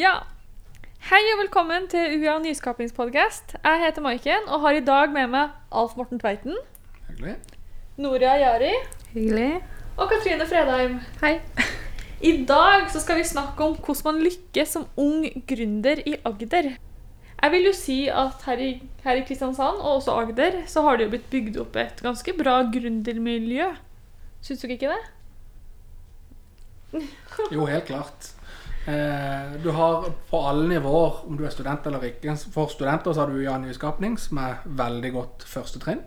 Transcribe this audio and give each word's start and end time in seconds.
Ja. 0.00 0.14
Hei 1.10 1.18
og 1.34 1.42
velkommen 1.42 1.84
til 1.92 2.14
UiA 2.14 2.38
nyskapingspodkast. 2.40 3.50
Jeg 3.60 3.80
heter 3.82 4.00
Maiken 4.00 4.46
og 4.48 4.62
har 4.62 4.78
i 4.78 4.84
dag 4.86 5.10
med 5.12 5.28
meg 5.28 5.50
Alf 5.76 5.92
Morten 5.98 6.16
Tveiten, 6.22 6.56
Hyggelig. 7.10 7.34
Noria 8.00 8.38
Jari 8.40 8.70
Hyggelig. 9.10 9.58
og 9.98 10.08
Katrine 10.08 10.46
Fredheim. 10.48 10.94
Hei. 11.20 11.34
I 12.30 12.32
dag 12.48 12.88
så 12.88 13.04
skal 13.04 13.20
vi 13.20 13.28
snakke 13.28 13.66
om 13.66 13.76
hvordan 13.76 14.08
man 14.08 14.22
lykkes 14.24 14.72
som 14.78 14.88
ung 14.96 15.28
gründer 15.52 16.00
i 16.06 16.16
Agder. 16.24 16.70
Jeg 17.42 17.56
vil 17.58 17.68
jo 17.68 17.76
si 17.76 18.00
at 18.08 18.48
her 18.48 18.66
i, 18.70 18.72
her 19.04 19.20
i 19.20 19.28
Kristiansand, 19.28 19.84
og 19.84 20.00
også 20.00 20.16
Agder, 20.22 20.62
så 20.64 20.88
har 20.88 20.96
det 20.96 21.10
jo 21.10 21.16
blitt 21.18 21.30
bygd 21.36 21.60
opp 21.66 21.76
et 21.76 22.00
ganske 22.00 22.38
bra 22.40 22.62
gründermiljø. 22.72 23.68
Syns 24.40 24.64
dere 24.64 24.80
ikke 24.80 24.96
det? 24.96 25.06
Jo, 27.52 27.68
helt 27.68 27.90
klart. 27.92 28.36
Eh, 28.86 29.62
du 29.62 29.70
har 29.70 30.06
på 30.30 30.40
alle 30.48 30.68
nivåer, 30.68 31.24
om 31.28 31.36
du 31.36 31.44
er 31.44 31.52
student 31.52 31.84
eller 31.86 32.04
ikke 32.08 32.32
For 32.52 32.70
studenter 32.72 33.12
så 33.12 33.22
har 33.22 33.30
du 33.30 33.36
UiA 33.36 33.58
Nyskapning, 33.60 34.16
som 34.18 34.40
er 34.40 34.62
veldig 34.64 35.12
godt 35.12 35.44
første 35.44 35.80
trinn. 35.82 36.00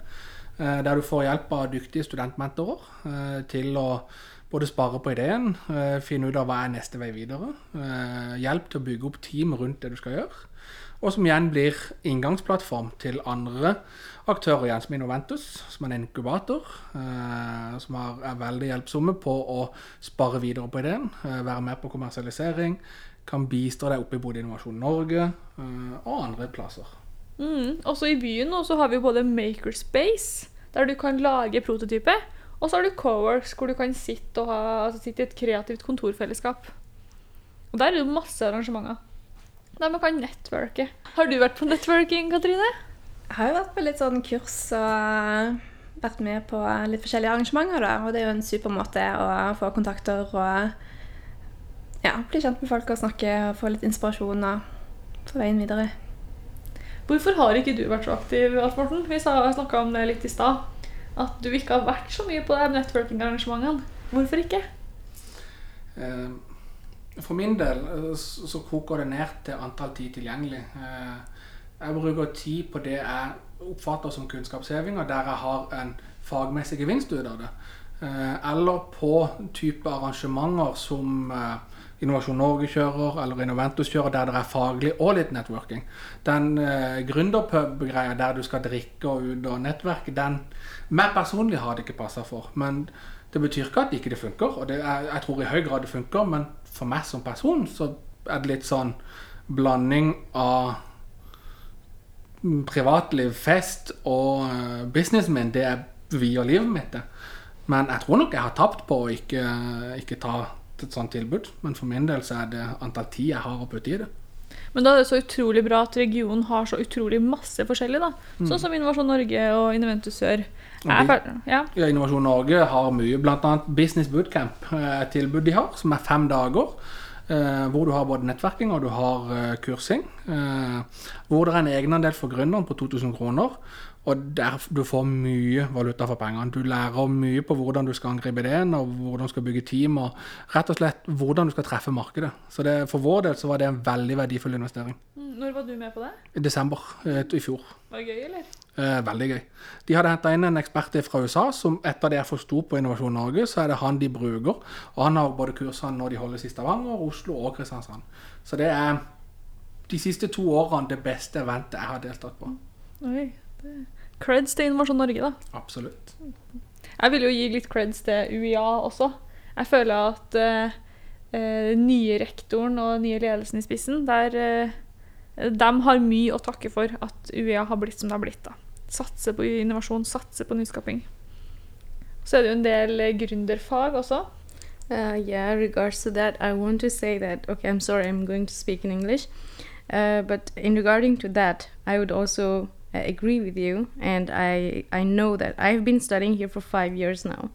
Eh, 0.57 0.81
der 0.81 0.95
du 0.95 1.05
får 1.05 1.27
hjelp 1.27 1.53
av 1.53 1.67
dyktige 1.73 2.07
studentmentorer 2.07 2.87
eh, 3.05 3.41
til 3.49 3.77
å 3.77 4.07
både 4.53 4.69
spare 4.69 4.99
på 5.01 5.09
ideen, 5.15 5.55
finne 6.05 6.27
ut 6.29 6.35
av 6.37 6.45
hva 6.45 6.59
er 6.61 6.67
neste 6.75 6.99
vei 7.01 7.07
videre. 7.09 7.47
hjelp 8.37 8.67
til 8.69 8.77
å 8.77 8.83
bygge 8.85 9.07
opp 9.07 9.15
team 9.25 9.55
rundt 9.57 9.81
det 9.81 9.89
du 9.89 9.95
skal 9.97 10.13
gjøre. 10.13 10.43
Og 11.01 11.15
som 11.15 11.25
igjen 11.25 11.47
blir 11.49 11.73
inngangsplattform 12.05 12.91
til 13.01 13.17
andre 13.25 13.79
aktører 14.29 14.67
igjen, 14.67 14.83
som 14.83 14.95
Innoventus, 14.95 15.45
som 15.73 15.85
er 15.85 15.93
en 15.93 16.03
inkubator. 16.05 16.67
Eh, 16.95 17.77
som 17.83 17.97
har, 17.99 18.19
er 18.31 18.39
veldig 18.39 18.69
hjelpsomme 18.69 19.15
på 19.23 19.33
å 19.53 19.65
spare 20.03 20.41
videre 20.43 20.69
på 20.71 20.83
ideen, 20.83 21.09
eh, 21.25 21.41
være 21.43 21.63
med 21.65 21.81
på 21.81 21.91
kommersialisering. 21.91 22.77
Kan 23.27 23.47
bistå 23.51 23.91
deg 23.91 24.03
oppe 24.03 24.19
i 24.19 24.23
både 24.23 24.43
Innovasjon 24.43 24.79
Norge 24.79 25.25
eh, 25.27 25.95
og 26.03 26.13
andre 26.15 26.47
plasser. 26.51 26.87
Mm. 27.39 27.81
Også 27.89 28.11
i 28.11 28.19
byen 28.19 28.51
nå 28.53 28.61
så 28.67 28.77
har 28.79 28.91
vi 28.93 29.01
både 29.03 29.25
Makerspace, 29.27 30.47
der 30.73 30.87
du 30.87 30.95
kan 30.99 31.19
lage 31.21 31.63
prototyper, 31.65 32.23
og 32.61 32.69
så 32.69 32.77
har 32.77 32.87
du 32.87 32.95
Coworks, 32.95 33.55
hvor 33.57 33.67
du 33.67 33.75
kan 33.75 33.91
sitte, 33.97 34.45
ha, 34.47 34.85
altså 34.85 35.01
sitte 35.03 35.23
i 35.23 35.27
et 35.27 35.35
kreativt 35.35 35.83
kontorfellesskap. 35.83 36.69
Og 37.73 37.81
der 37.81 37.89
er 37.89 37.99
det 37.99 38.07
masse 38.07 38.45
arrangementer. 38.45 39.01
Der 39.79 39.89
man 39.89 39.99
kan 39.99 40.21
networke. 40.21 40.87
Har 41.17 41.27
du 41.27 41.39
vært 41.41 41.57
på 41.57 41.65
networking, 41.67 42.29
Katrine? 42.31 42.69
Jeg 43.33 43.39
har 43.39 43.47
jo 43.49 43.53
vært 43.55 43.69
på 43.73 43.81
litt 43.81 43.97
sånn 43.97 44.19
kurs 44.21 44.55
og 44.77 45.55
vært 46.03 46.19
med 46.21 46.43
på 46.51 46.59
litt 46.85 47.01
forskjellige 47.01 47.31
arrangementer. 47.33 47.81
Da. 47.81 47.95
Og 48.05 48.13
det 48.13 48.21
er 48.21 48.27
jo 48.27 48.33
en 48.35 48.45
super 48.45 48.69
måte 48.69 49.01
å 49.17 49.25
få 49.57 49.71
kontakter 49.73 50.27
og 50.27 52.03
ja, 52.05 52.11
bli 52.29 52.43
kjent 52.43 52.61
med 52.61 52.69
folk 52.69 52.93
og 52.93 52.99
snakke 53.01 53.33
og 53.47 53.57
få 53.57 53.71
litt 53.73 53.87
inspirasjon 53.87 54.45
og 54.45 55.25
få 55.31 55.41
veien 55.41 55.57
videre. 55.63 55.87
Hvorfor 57.09 57.33
har 57.41 57.57
ikke 57.57 57.73
du 57.73 57.81
vært 57.89 58.05
så 58.05 58.13
aktiv, 58.13 58.53
Alf 58.61 58.77
Morten? 58.77 59.01
Vi 59.09 59.17
snakka 59.25 59.81
om 59.81 59.97
det 59.97 60.05
litt 60.11 60.29
i 60.29 60.31
stad. 60.31 60.61
At 61.17 61.41
du 61.41 61.49
ikke 61.49 61.79
har 61.79 61.89
vært 61.89 62.13
så 62.13 62.29
mye 62.29 62.45
på 62.45 62.53
de 62.53 62.69
networking-arrangementene. 62.77 63.81
Hvorfor 64.13 64.45
ikke? 64.45 64.61
Eh, 65.97 66.29
For 67.17 67.33
min 67.33 67.57
del 67.57 67.81
eh, 67.81 68.11
så 68.13 68.45
så 68.45 68.61
koker 68.69 69.01
det 69.01 69.09
ned 69.09 69.39
til 69.49 69.57
antall 69.57 69.97
tid 69.97 70.19
tilgjengelig. 70.19 70.61
Jeg 71.83 71.93
bruker 71.93 72.33
tid 72.33 72.63
på 72.71 72.79
det 72.79 72.97
jeg 72.99 73.31
oppfatter 73.63 74.09
som 74.09 74.27
kunnskapsheving, 74.27 74.99
og 74.99 75.07
der 75.09 75.29
jeg 75.29 75.39
har 75.45 75.81
en 75.81 75.95
fagmessig 76.23 76.79
gevinst 76.79 77.11
ut 77.11 77.25
av 77.25 77.37
det. 77.37 77.49
Eh, 78.01 78.51
Eller 78.51 78.79
på 78.99 79.29
type 79.53 79.89
arrangementer 79.89 80.73
som 80.75 81.31
eh, 81.31 81.55
Innovasjon 82.03 82.37
Norge 82.37 82.67
kjører, 82.67 83.21
eller 83.23 83.41
Innoventus 83.41 83.89
kjører, 83.91 84.11
der 84.11 84.25
det 84.25 84.35
er 84.35 84.47
faglig 84.47 84.91
og 84.99 85.15
litt 85.15 85.31
networking. 85.31 85.83
Den 86.25 86.57
eh, 86.57 86.99
gründerpub-greia 87.07 88.17
der 88.19 88.33
du 88.35 88.43
skal 88.43 88.63
drikke 88.63 89.09
og 89.09 89.23
ut 89.23 89.47
og 89.47 89.61
nettverke, 89.63 90.11
den 90.15 90.41
meg 90.89 91.13
personlig 91.15 91.61
har 91.63 91.77
det 91.77 91.85
ikke 91.85 92.01
passa 92.03 92.25
for. 92.27 92.49
Men 92.59 92.89
det 93.33 93.41
betyr 93.41 93.69
ikke 93.69 93.85
at 93.87 93.93
ikke 93.95 94.09
det 94.09 94.19
funker, 94.19 94.57
og 94.59 94.71
er, 94.71 95.07
jeg 95.13 95.21
tror 95.23 95.41
i 95.41 95.51
høy 95.51 95.61
grad 95.67 95.85
det 95.85 95.93
funker, 95.93 96.27
men 96.27 96.49
for 96.65 96.85
meg 96.85 97.05
som 97.07 97.23
person 97.23 97.67
så 97.67 97.93
er 98.27 98.43
det 98.43 98.51
litt 98.51 98.67
sånn 98.67 98.93
blanding 99.47 100.13
av 100.35 100.75
privatliv, 102.67 103.33
fest 103.33 103.93
og 104.03 104.43
business 104.91 104.93
businessen 104.93 105.37
min. 105.37 105.53
Det 105.55 105.63
er 105.63 105.85
vier 106.13 106.45
livet 106.47 106.69
mitt. 106.69 106.97
Men 107.71 107.87
jeg 107.87 108.03
tror 108.03 108.19
nok 108.19 108.33
jeg 108.35 108.43
har 108.43 108.55
tapt 108.57 108.83
på 108.89 109.03
å 109.05 109.13
ikke, 109.13 109.43
ikke 110.01 110.19
ta 110.21 110.33
et 110.83 110.91
sånt 110.91 111.13
tilbud. 111.15 111.49
Men 111.63 111.77
for 111.77 111.89
min 111.89 112.09
del 112.09 112.23
så 112.25 112.43
er 112.43 112.51
det 112.51 112.65
antall 112.83 113.07
tid 113.13 113.33
jeg 113.33 113.45
har 113.45 113.63
å 113.63 113.69
putte 113.71 113.93
i 113.93 114.01
det. 114.03 114.09
Men 114.73 114.85
da 114.85 114.93
er 114.93 115.01
det 115.01 115.09
så 115.09 115.19
utrolig 115.21 115.63
bra 115.65 115.83
at 115.85 115.95
regionen 115.97 116.43
har 116.49 116.65
så 116.69 116.79
utrolig 116.81 117.19
masse 117.21 117.63
forskjellig. 117.65 118.01
da. 118.01 118.11
Sånn 118.41 118.59
som 118.61 118.73
Innovasjon 118.73 119.07
Norge 119.09 119.45
og 119.57 119.77
Innoventus 119.77 120.17
Sør. 120.21 120.43
Ja. 120.83 121.21
Ja, 121.47 121.87
Innovasjon 121.87 122.25
Norge 122.25 122.65
har 122.69 122.89
mye, 122.93 123.19
bl.a. 123.21 123.53
Business 123.67 124.09
Bootcamp, 124.11 124.65
et 124.73 125.13
tilbud 125.15 125.45
de 125.47 125.55
har, 125.55 125.71
som 125.79 125.95
er 125.95 126.03
fem 126.05 126.27
dager. 126.31 126.73
Eh, 127.29 127.67
hvor 127.71 127.85
du 127.85 127.91
har 127.95 128.05
både 128.05 128.25
nettverking 128.27 128.71
og 128.73 128.81
du 128.81 128.89
har 128.89 129.31
eh, 129.37 129.55
kursing. 129.63 130.03
eh, 130.27 130.83
hvor 131.29 131.45
det 131.45 131.53
er 131.55 131.59
en 131.59 131.67
egenandel 131.67 132.13
for 132.13 132.27
gründeren 132.29 132.65
på 132.65 132.73
2000 132.79 133.15
kroner. 133.17 133.57
Og 134.05 134.17
der 134.35 134.57
du 134.75 134.81
får 134.83 135.05
mye 135.07 135.67
valuta 135.71 136.03
for 136.05 136.15
pengene. 136.19 136.51
Du 136.51 136.59
lærer 136.67 137.07
mye 137.07 137.41
på 137.41 137.55
hvordan 137.55 137.85
du 137.87 137.93
skal 137.95 138.09
angripe 138.17 138.41
ideen, 138.43 138.73
og 138.75 138.85
hvordan 138.87 139.29
du 139.29 139.31
skal 139.31 139.45
bygge 139.45 139.61
team, 139.69 139.97
og 139.97 140.11
rett 140.51 140.69
og 140.69 140.75
slett 140.75 141.07
hvordan 141.07 141.47
du 141.47 141.51
skal 141.55 141.63
treffe 141.63 141.91
markedet. 141.95 142.31
Så 142.51 142.63
det, 142.67 142.89
for 142.91 142.99
vår 142.99 143.21
del 143.29 143.35
så 143.39 143.47
var 143.47 143.57
det 143.63 143.69
en 143.69 143.79
veldig 143.85 144.17
verdifull 144.17 144.53
investering. 144.59 144.97
Mm, 145.15 145.29
Når 145.39 145.53
var 145.55 145.61
du 145.69 145.77
med 145.77 145.93
på 145.95 146.03
det? 146.03 146.11
I 146.35 146.43
desember 146.43 146.83
i 147.07 147.39
fjor. 147.39 147.61
Var 147.91 147.97
det 148.03 148.07
gøy, 148.11 148.25
eller? 148.25 148.43
Eh, 148.75 149.01
veldig 149.05 149.27
gøy. 149.29 149.41
De 149.85 149.93
hadde 149.93 150.09
henta 150.09 150.31
inn 150.33 150.43
en 150.47 150.57
ekspert 150.57 150.95
fra 151.05 151.19
USA 151.21 151.51
som 151.53 151.75
etter 151.85 152.09
det 152.09 152.17
jeg 152.17 152.25
forsto 152.25 152.61
på 152.65 152.79
Innovasjon 152.79 153.13
Norge, 153.13 153.43
så 153.45 153.61
er 153.63 153.67
det 153.69 153.75
han 153.83 153.99
de 154.01 154.07
bruker. 154.09 154.55
Og 154.95 155.03
han 155.03 155.15
har 155.19 155.29
både 155.37 155.53
kursene 155.53 155.97
når 155.99 156.09
de 156.09 156.17
holdes 156.17 156.45
i 156.45 156.49
Stavanger, 156.49 157.03
Oslo 157.05 157.35
og 157.45 157.55
Kristiansand. 157.59 158.01
Så 158.43 158.57
det 158.57 158.71
er 158.73 158.97
de 159.91 159.99
siste 160.01 160.27
to 160.33 160.47
årene 160.57 160.89
det 160.89 161.03
beste 161.05 161.43
eventet 161.43 161.77
jeg 161.77 161.89
har 161.91 161.99
deltatt 162.01 162.39
på. 162.39 162.49
Oi. 163.05 163.31
det- 163.61 163.85
Creds 164.19 164.55
til 164.55 164.65
Innovasjon 164.71 164.97
Norge, 164.97 165.21
da. 165.21 165.33
Absolutt. 165.53 166.13
Jeg 167.01 167.11
vil 167.11 167.21
jo 167.21 167.29
gi 167.29 167.49
litt 167.49 167.69
creds 167.69 168.01
til 168.01 168.27
UiA 168.41 168.63
også. 168.87 169.11
Jeg 169.57 169.67
føler 169.67 170.13
at 170.15 170.35
eh, 170.35 170.71
eh, 171.33 171.75
nye 171.77 172.17
rektoren 172.19 172.79
og 172.79 173.01
nye 173.01 173.19
ledelsen 173.19 173.59
i 173.59 173.61
spissen, 173.61 174.05
der 174.07 174.35
eh, 174.35 174.71
de 175.49 175.71
har 175.81 175.99
mye 175.99 176.33
å 176.33 176.41
takke 176.41 176.71
for 176.71 176.89
at 177.01 177.31
UiA 177.33 177.65
har 177.65 177.77
blitt 177.77 177.99
som 177.99 178.09
det 178.09 178.17
har 178.17 178.23
blitt. 178.23 178.43
da. 178.43 178.53
Satse 178.93 179.33
på 179.33 179.45
innovasjon, 179.47 180.05
satse 180.05 180.45
på 180.45 180.57
nyskaping. 180.57 181.01
Så 182.23 182.37
er 182.37 182.41
det 182.41 182.49
jo 182.49 182.57
en 182.59 182.65
del 182.65 182.99
eh, 183.01 183.15
gründerfag 183.19 183.97
også. 183.99 184.25
Uh, 184.91 185.15
yeah, 185.15 185.53
regards 185.53 186.03
to 186.03 186.11
that, 186.11 186.37
I 186.39 186.53
want 186.53 186.81
to 186.81 186.89
say 186.89 187.17
that, 187.17 187.45
okay, 187.49 187.69
I'm 187.69 187.79
sorry, 187.79 188.05
I'm 188.05 188.25
going 188.25 188.45
to 188.45 188.53
speak 188.53 188.85
in 188.85 188.91
English. 188.91 189.27
Uh, 189.89 190.21
but 190.21 190.51
in 190.55 190.75
regarding 190.75 191.17
to 191.17 191.29
that, 191.29 191.69
I 191.87 191.97
would 191.97 192.11
also 192.11 192.69
uh, 192.93 192.99
agree 192.99 193.39
with 193.39 193.57
you. 193.57 193.87
And 193.99 194.29
I, 194.29 194.83
I 194.91 195.03
know 195.03 195.37
that 195.37 195.55
I've 195.57 195.83
been 195.83 195.99
studying 195.99 196.35
here 196.35 196.47
for 196.47 196.61
five 196.61 196.95
years 196.95 197.25
now. 197.25 197.49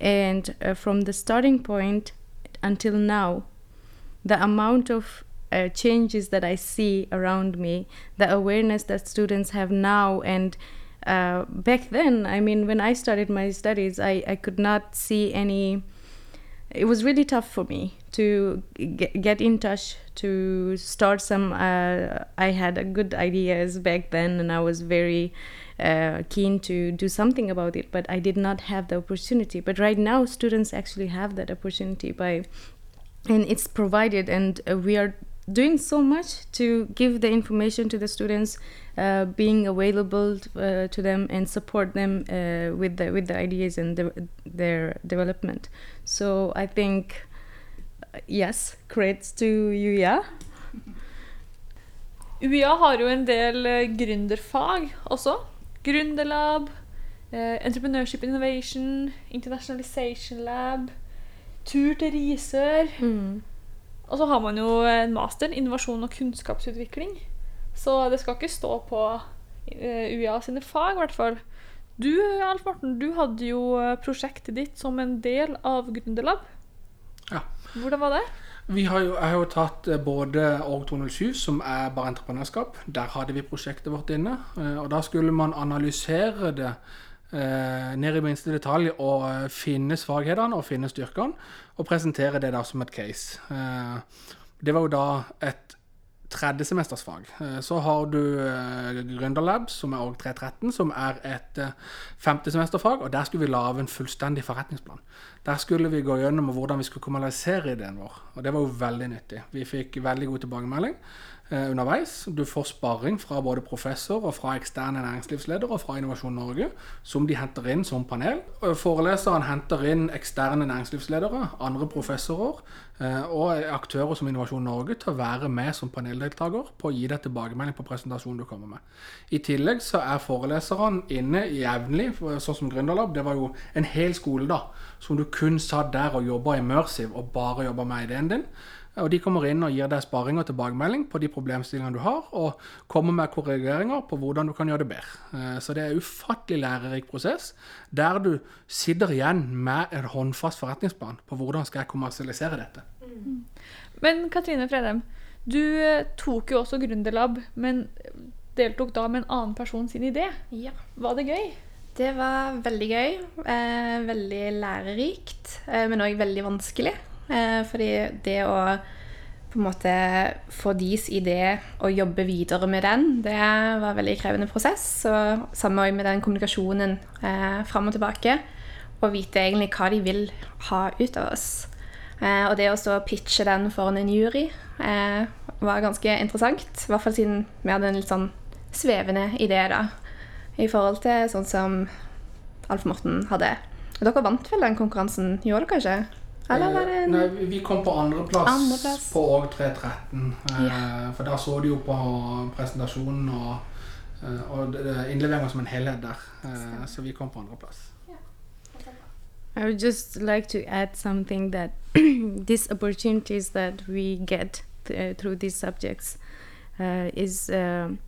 And 0.00 0.54
uh, 0.62 0.74
from 0.74 1.02
the 1.02 1.12
starting 1.12 1.62
point 1.62 2.12
until 2.62 2.94
now, 2.94 3.44
the 4.24 4.42
amount 4.42 4.90
of 4.90 5.24
uh, 5.50 5.68
changes 5.68 6.28
that 6.28 6.44
I 6.44 6.54
see 6.54 7.08
around 7.12 7.58
me, 7.58 7.86
the 8.18 8.32
awareness 8.32 8.84
that 8.84 9.08
students 9.08 9.50
have 9.50 9.70
now, 9.70 10.20
and 10.22 10.56
uh, 11.06 11.44
back 11.48 11.90
then, 11.90 12.26
I 12.26 12.40
mean, 12.40 12.66
when 12.66 12.80
I 12.80 12.92
started 12.92 13.28
my 13.28 13.50
studies, 13.50 13.98
I, 13.98 14.22
I 14.26 14.36
could 14.36 14.58
not 14.58 14.94
see 14.94 15.32
any 15.34 15.82
it 16.74 16.86
was 16.86 17.04
really 17.04 17.24
tough 17.24 17.48
for 17.50 17.64
me 17.64 17.96
to 18.12 18.62
get, 18.96 19.20
get 19.20 19.40
in 19.40 19.58
touch 19.58 19.96
to 20.16 20.76
start 20.76 21.20
some 21.20 21.52
uh, 21.52 22.18
i 22.36 22.50
had 22.50 22.76
a 22.76 22.84
good 22.84 23.14
ideas 23.14 23.78
back 23.78 24.10
then 24.10 24.40
and 24.40 24.50
i 24.52 24.60
was 24.60 24.80
very 24.80 25.32
uh, 25.78 26.22
keen 26.28 26.58
to 26.60 26.92
do 26.92 27.08
something 27.08 27.50
about 27.50 27.76
it 27.76 27.90
but 27.90 28.06
i 28.08 28.18
did 28.18 28.36
not 28.36 28.62
have 28.62 28.86
the 28.88 28.96
opportunity. 28.96 29.58
But 29.58 29.78
right 29.78 29.98
now 29.98 30.24
students 30.24 30.72
actually 30.72 31.08
have 31.08 31.34
that 31.34 31.50
opportunity 31.50 32.12
by 32.12 32.44
and 33.28 33.44
it's 33.48 33.66
provided 33.66 34.28
and 34.28 34.60
uh, 34.70 34.78
we 34.78 34.96
are 34.96 35.16
doing 35.52 35.76
so 35.76 36.00
much 36.02 36.50
to 36.52 36.86
give 36.94 37.20
the 37.20 37.30
information 37.30 37.88
to 37.88 37.98
the 37.98 38.08
students 38.08 38.58
uh, 38.96 39.24
being 39.26 39.66
available 39.66 40.38
uh, 40.56 40.88
to 40.88 41.02
them 41.02 41.26
and 41.30 41.48
support 41.48 41.92
them 41.94 42.24
uh, 42.28 42.74
with 42.76 42.96
the 42.96 43.10
with 43.10 43.26
the 43.26 43.36
ideas 43.36 43.76
and 43.76 43.96
the, 43.96 44.28
their 44.46 44.98
development 45.06 45.68
so 46.04 46.52
i 46.56 46.66
think 46.66 47.26
uh, 48.14 48.18
yes 48.26 48.76
credits 48.88 49.32
to 49.32 49.44
you 49.44 49.90
yeah 49.90 50.22
UiA 52.42 52.76
har 52.82 52.98
jo 53.00 53.08
en 53.08 53.26
del 53.26 53.66
eh, 53.66 53.96
gründerfag 53.98 54.90
også. 55.04 55.36
Gründerlab, 55.84 56.68
eh, 57.32 57.66
Entrepreneurship 57.66 58.22
Innovation, 58.22 59.12
Internationalization 59.30 60.38
Lab, 60.40 60.90
tur 61.64 61.94
til 61.94 62.10
Risør. 62.12 62.86
mm. 63.00 63.42
Og 64.08 64.18
så 64.20 64.26
har 64.28 64.40
man 64.44 64.58
jo 64.60 64.82
en 64.88 65.14
master, 65.16 65.52
innovasjon 65.52 66.04
og 66.04 66.12
kunnskapsutvikling. 66.12 67.16
Så 67.74 67.96
det 68.12 68.20
skal 68.20 68.36
ikke 68.36 68.52
stå 68.52 68.78
på 68.88 69.00
eh, 69.72 70.14
UiA 70.14 70.38
sine 70.44 70.62
fag, 70.62 70.94
i 70.94 71.02
hvert 71.02 71.14
fall. 71.14 71.38
Du, 71.96 72.10
Alf 72.44 72.64
Morten, 72.66 72.98
du 73.00 73.12
hadde 73.18 73.48
jo 73.48 73.74
eh, 73.80 73.96
prosjektet 74.02 74.56
ditt 74.58 74.78
som 74.78 74.98
en 75.02 75.18
del 75.24 75.56
av 75.66 75.90
Gründerlab. 75.94 76.44
Ja. 77.32 77.42
Hvordan 77.74 78.02
var 78.02 78.18
det? 78.18 78.24
Vi 78.74 78.86
har 78.88 79.02
jo, 79.04 79.12
jeg 79.12 79.30
har 79.30 79.38
jo 79.40 79.48
tatt 79.50 79.88
eh, 79.88 80.00
både 80.00 80.44
Org 80.62 80.86
207, 80.90 81.32
som 81.38 81.62
er 81.64 81.90
bare 81.96 82.12
entreprenørskap. 82.12 82.78
Der 82.86 83.10
hadde 83.16 83.34
vi 83.36 83.46
prosjektet 83.46 83.92
vårt 83.92 84.12
inne. 84.14 84.36
Og 84.82 84.90
da 84.92 85.02
skulle 85.02 85.34
man 85.34 85.56
analysere 85.56 86.52
det 86.54 86.74
eh, 87.32 87.94
ned 87.96 88.16
i 88.16 88.24
minste 88.24 88.52
detalj 88.52 88.90
og 88.98 89.24
eh, 89.28 89.48
finne 89.48 89.96
svakhetene 89.96 90.56
og 90.56 90.64
finne 90.64 90.88
styrkene. 90.88 91.34
Og 91.76 91.86
presentere 91.88 92.38
det 92.42 92.52
da 92.54 92.62
som 92.62 92.82
et 92.82 92.90
case. 92.94 93.40
Eh, 93.50 93.98
Det 94.64 94.72
var 94.72 94.80
jo 94.80 94.88
da 94.88 95.24
et 95.42 95.74
tredjesemestersfag. 96.34 97.26
Eh, 97.40 97.60
Så 97.60 97.78
har 97.80 98.06
du 98.06 98.38
eh, 98.40 99.02
Gründerlab, 99.18 99.68
som 99.70 99.92
er 99.92 99.98
òg 100.02 100.16
313, 100.18 100.72
som 100.72 100.90
er 100.96 101.20
et 101.24 101.58
eh, 101.58 101.74
femtesemesterfag. 102.18 103.02
Og 103.02 103.12
der 103.12 103.24
skulle 103.24 103.46
vi 103.46 103.52
lage 103.52 103.80
en 103.80 103.88
fullstendig 103.88 104.44
forretningsplan. 104.44 104.98
Der 105.46 105.56
skulle 105.56 105.90
vi 105.90 106.02
gå 106.02 106.16
gjennom 106.16 106.50
hvordan 106.54 106.78
vi 106.78 106.84
skulle 106.88 107.02
kommunalisere 107.04 107.72
ideen 107.76 107.98
vår. 108.00 108.22
Og 108.34 108.44
det 108.44 108.52
var 108.52 108.60
jo 108.60 108.74
veldig 108.80 109.08
nyttig. 109.08 109.42
Vi 109.52 109.64
fikk 109.64 110.00
veldig 110.02 110.26
god 110.26 110.38
tilbakemelding 110.46 110.96
underveis. 111.50 112.28
Du 112.36 112.44
får 112.44 112.62
sparring 112.62 113.20
fra 113.20 113.40
både 113.40 113.60
professor 113.60 114.24
og 114.24 114.34
fra 114.34 114.54
eksterne 114.56 115.02
næringslivsledere 115.04 115.70
og 115.70 115.80
fra 115.80 115.96
Innovasjon 115.98 116.34
Norge, 116.34 116.70
som 117.02 117.26
de 117.28 117.36
henter 117.36 117.66
inn 117.68 117.84
som 117.84 118.04
panel. 118.08 118.40
Foreleseren 118.80 119.44
henter 119.44 119.84
inn 119.84 120.08
eksterne 120.14 120.66
næringslivsledere, 120.66 121.48
andre 121.60 121.88
professorer 121.88 122.62
eh, 123.00 123.28
og 123.28 123.60
aktører 123.76 124.14
som 124.14 124.28
Innovasjon 124.28 124.64
Norge 124.64 124.96
til 125.02 125.12
å 125.12 125.18
være 125.18 125.50
med 125.52 125.74
som 125.76 125.92
paneldeltaker 125.92 126.70
på 126.80 126.88
å 126.88 126.94
gi 126.94 127.06
deg 127.12 127.20
tilbakemelding 127.26 127.76
på 127.76 127.86
presentasjonen 127.90 128.40
du 128.40 128.48
kommer 128.48 128.76
med. 128.76 128.94
I 129.30 129.42
tillegg 129.44 129.82
så 129.84 130.00
er 130.00 130.22
foreleserne 130.24 131.04
inne 131.12 131.44
jevnlig, 131.52 132.14
sånn 132.20 132.60
som 132.62 132.72
Gründerlab. 132.72 133.12
Det 133.14 133.24
var 133.26 133.36
jo 133.36 133.52
en 133.76 133.84
hel 133.84 134.16
skole 134.16 134.48
da, 134.48 134.62
som 134.98 135.20
du 135.20 135.26
kun 135.28 135.60
satt 135.60 135.92
der 135.92 136.16
og 136.16 136.24
jobba 136.24 136.56
immersive 136.56 137.12
og 137.12 137.34
bare 137.36 137.68
jobba 137.68 137.84
med 137.84 138.08
ideen 138.08 138.32
din. 138.32 138.48
Og 138.96 139.10
De 139.10 139.18
kommer 139.18 139.46
inn 139.48 139.62
og 139.66 139.72
gir 139.74 139.88
deg 139.90 140.02
sparing 140.04 140.38
og 140.38 140.46
tilbakemelding 140.46 141.08
på 141.10 141.18
de 141.18 141.28
problemstillingene 141.28 141.96
du 141.96 142.02
har, 142.04 142.28
og 142.32 142.60
kommer 142.86 143.12
med 143.12 143.32
korrigeringer 143.34 144.04
på 144.06 144.18
hvordan 144.20 144.46
du 144.46 144.52
kan 144.54 144.70
gjøre 144.70 144.84
det 144.84 144.88
bedre. 144.92 145.18
Eh, 145.34 145.58
Så 145.60 145.74
det 145.74 145.82
er 145.82 145.90
en 145.90 145.98
ufattelig 145.98 146.60
lærerik 146.62 147.08
prosess, 147.10 147.54
der 147.90 148.18
du 148.18 148.38
sitter 148.68 149.10
igjen 149.10 149.48
med 149.50 149.90
en 149.92 150.04
håndfast 150.04 150.62
forretningsplan 150.62 151.18
på 151.26 151.36
hvordan 151.36 151.66
skal 151.66 151.82
jeg 151.82 151.88
kommersialisere 151.88 152.60
dette. 152.60 152.82
Men 154.02 154.28
Katrine 154.30 154.68
Fredheim, 154.68 155.02
du 155.44 155.58
eh, 155.60 156.04
tok 156.16 156.50
jo 156.52 156.62
også 156.62 156.78
Gründerlab, 156.78 157.40
men 157.54 157.88
deltok 158.56 158.94
da 158.94 159.08
med 159.08 159.24
en 159.24 159.30
annen 159.30 159.54
person 159.58 159.88
sin 159.88 160.06
idé. 160.06 160.28
Ja. 160.54 160.70
Var 160.96 161.16
det 161.18 161.26
gøy? 161.26 161.50
Det 161.94 162.12
var 162.16 162.56
veldig 162.62 162.88
gøy. 162.90 163.18
Eh, 163.46 163.98
veldig 164.06 164.44
lærerikt, 164.60 165.58
eh, 165.66 165.88
men 165.90 166.02
òg 166.02 166.16
veldig 166.18 166.46
vanskelig. 166.46 166.94
Eh, 167.28 167.62
fordi 167.68 167.90
det 168.24 168.42
å 168.48 168.58
på 169.54 169.60
en 169.60 169.68
måte 169.68 169.90
få 170.50 170.72
deres 170.74 171.06
idé 171.14 171.60
og 171.78 171.94
jobbe 171.94 172.24
videre 172.26 172.66
med 172.66 172.82
den, 172.82 173.04
det 173.22 173.36
var 173.36 173.92
en 173.92 173.98
veldig 174.00 174.16
krevende 174.18 174.48
prosess. 174.50 175.04
Og 175.06 175.44
samme 175.54 175.86
med 175.94 176.08
den 176.08 176.22
kommunikasjonen 176.24 176.98
eh, 177.22 177.60
fram 177.68 177.86
og 177.86 177.94
tilbake. 177.94 178.40
Og 179.00 179.12
vite 179.14 179.44
egentlig 179.44 179.70
hva 179.76 179.90
de 179.92 180.00
vil 180.02 180.24
ha 180.70 180.88
ut 180.98 181.20
av 181.20 181.30
oss. 181.30 181.46
Eh, 182.18 182.46
og 182.48 182.56
det 182.58 182.70
å 182.70 182.78
stå 182.78 182.96
og 182.96 183.06
pitche 183.06 183.46
den 183.46 183.68
foran 183.74 184.00
en 184.00 184.10
jury 184.10 184.48
eh, 184.82 185.22
var 185.62 185.84
ganske 185.84 186.18
interessant. 186.18 186.66
I 186.86 186.90
hvert 186.90 187.06
fall 187.06 187.14
siden 187.14 187.44
vi 187.62 187.70
hadde 187.70 187.92
en 187.92 188.00
litt 188.00 188.10
sånn 188.10 188.30
svevende 188.74 189.28
idé, 189.38 189.60
da. 189.70 189.84
I 190.58 190.66
forhold 190.70 191.02
til 191.06 191.30
sånn 191.30 191.46
som 191.46 191.78
Alf 192.72 192.86
Morten 192.90 193.22
hadde. 193.30 193.54
Og 194.00 194.06
dere 194.08 194.26
vant 194.26 194.50
vel 194.50 194.66
den 194.66 194.78
konkurransen, 194.78 195.36
gjorde 195.46 195.70
dere 195.70 195.82
ikke? 195.82 196.23
Eller 196.50 196.72
var 196.74 196.80
det 196.86 196.92
Eh, 196.96 197.04
en 197.04 197.10
Nei, 197.10 197.28
vi- 197.28 197.44
vi 197.46 197.60
kom 197.60 197.84
på 197.84 197.90
andreplass 197.90 198.48
Andreplass. 198.48 199.12
på 199.12 199.20
Org 199.36 199.50
313. 199.50 200.34
Eh, 200.50 201.12
For 201.16 201.24
da 201.24 201.36
så 201.36 201.60
de 201.62 201.68
jo 201.68 201.76
på 201.86 202.50
presentasjonen 202.56 203.28
og, 203.28 203.56
eh, 204.22 204.50
og 204.52 204.72
det- 204.72 204.84
det- 204.84 205.10
innleveringa 205.10 205.48
som 205.48 205.60
en 205.60 205.66
helhet 205.66 206.02
der. 206.02 206.16
Eh, 206.44 206.86
Så 206.86 207.02
vi 207.02 207.12
kom 207.12 207.30
på 207.30 207.38
andreplass. 207.40 207.90
I 209.56 209.60
would 209.60 209.78
just 209.82 210.16
like 210.16 210.48
to 210.48 210.58
add 210.68 210.88
something 210.96 211.52
that 211.52 211.70
these 212.46 212.72
opportunities 212.72 213.50
that 213.50 213.88
we 213.88 214.16
get 214.26 214.64
th- 214.84 215.16
through 215.16 215.36
these 215.38 215.56
subjects 215.56 216.18
uh, 216.80 217.08
is 217.14 217.50
um 217.50 217.98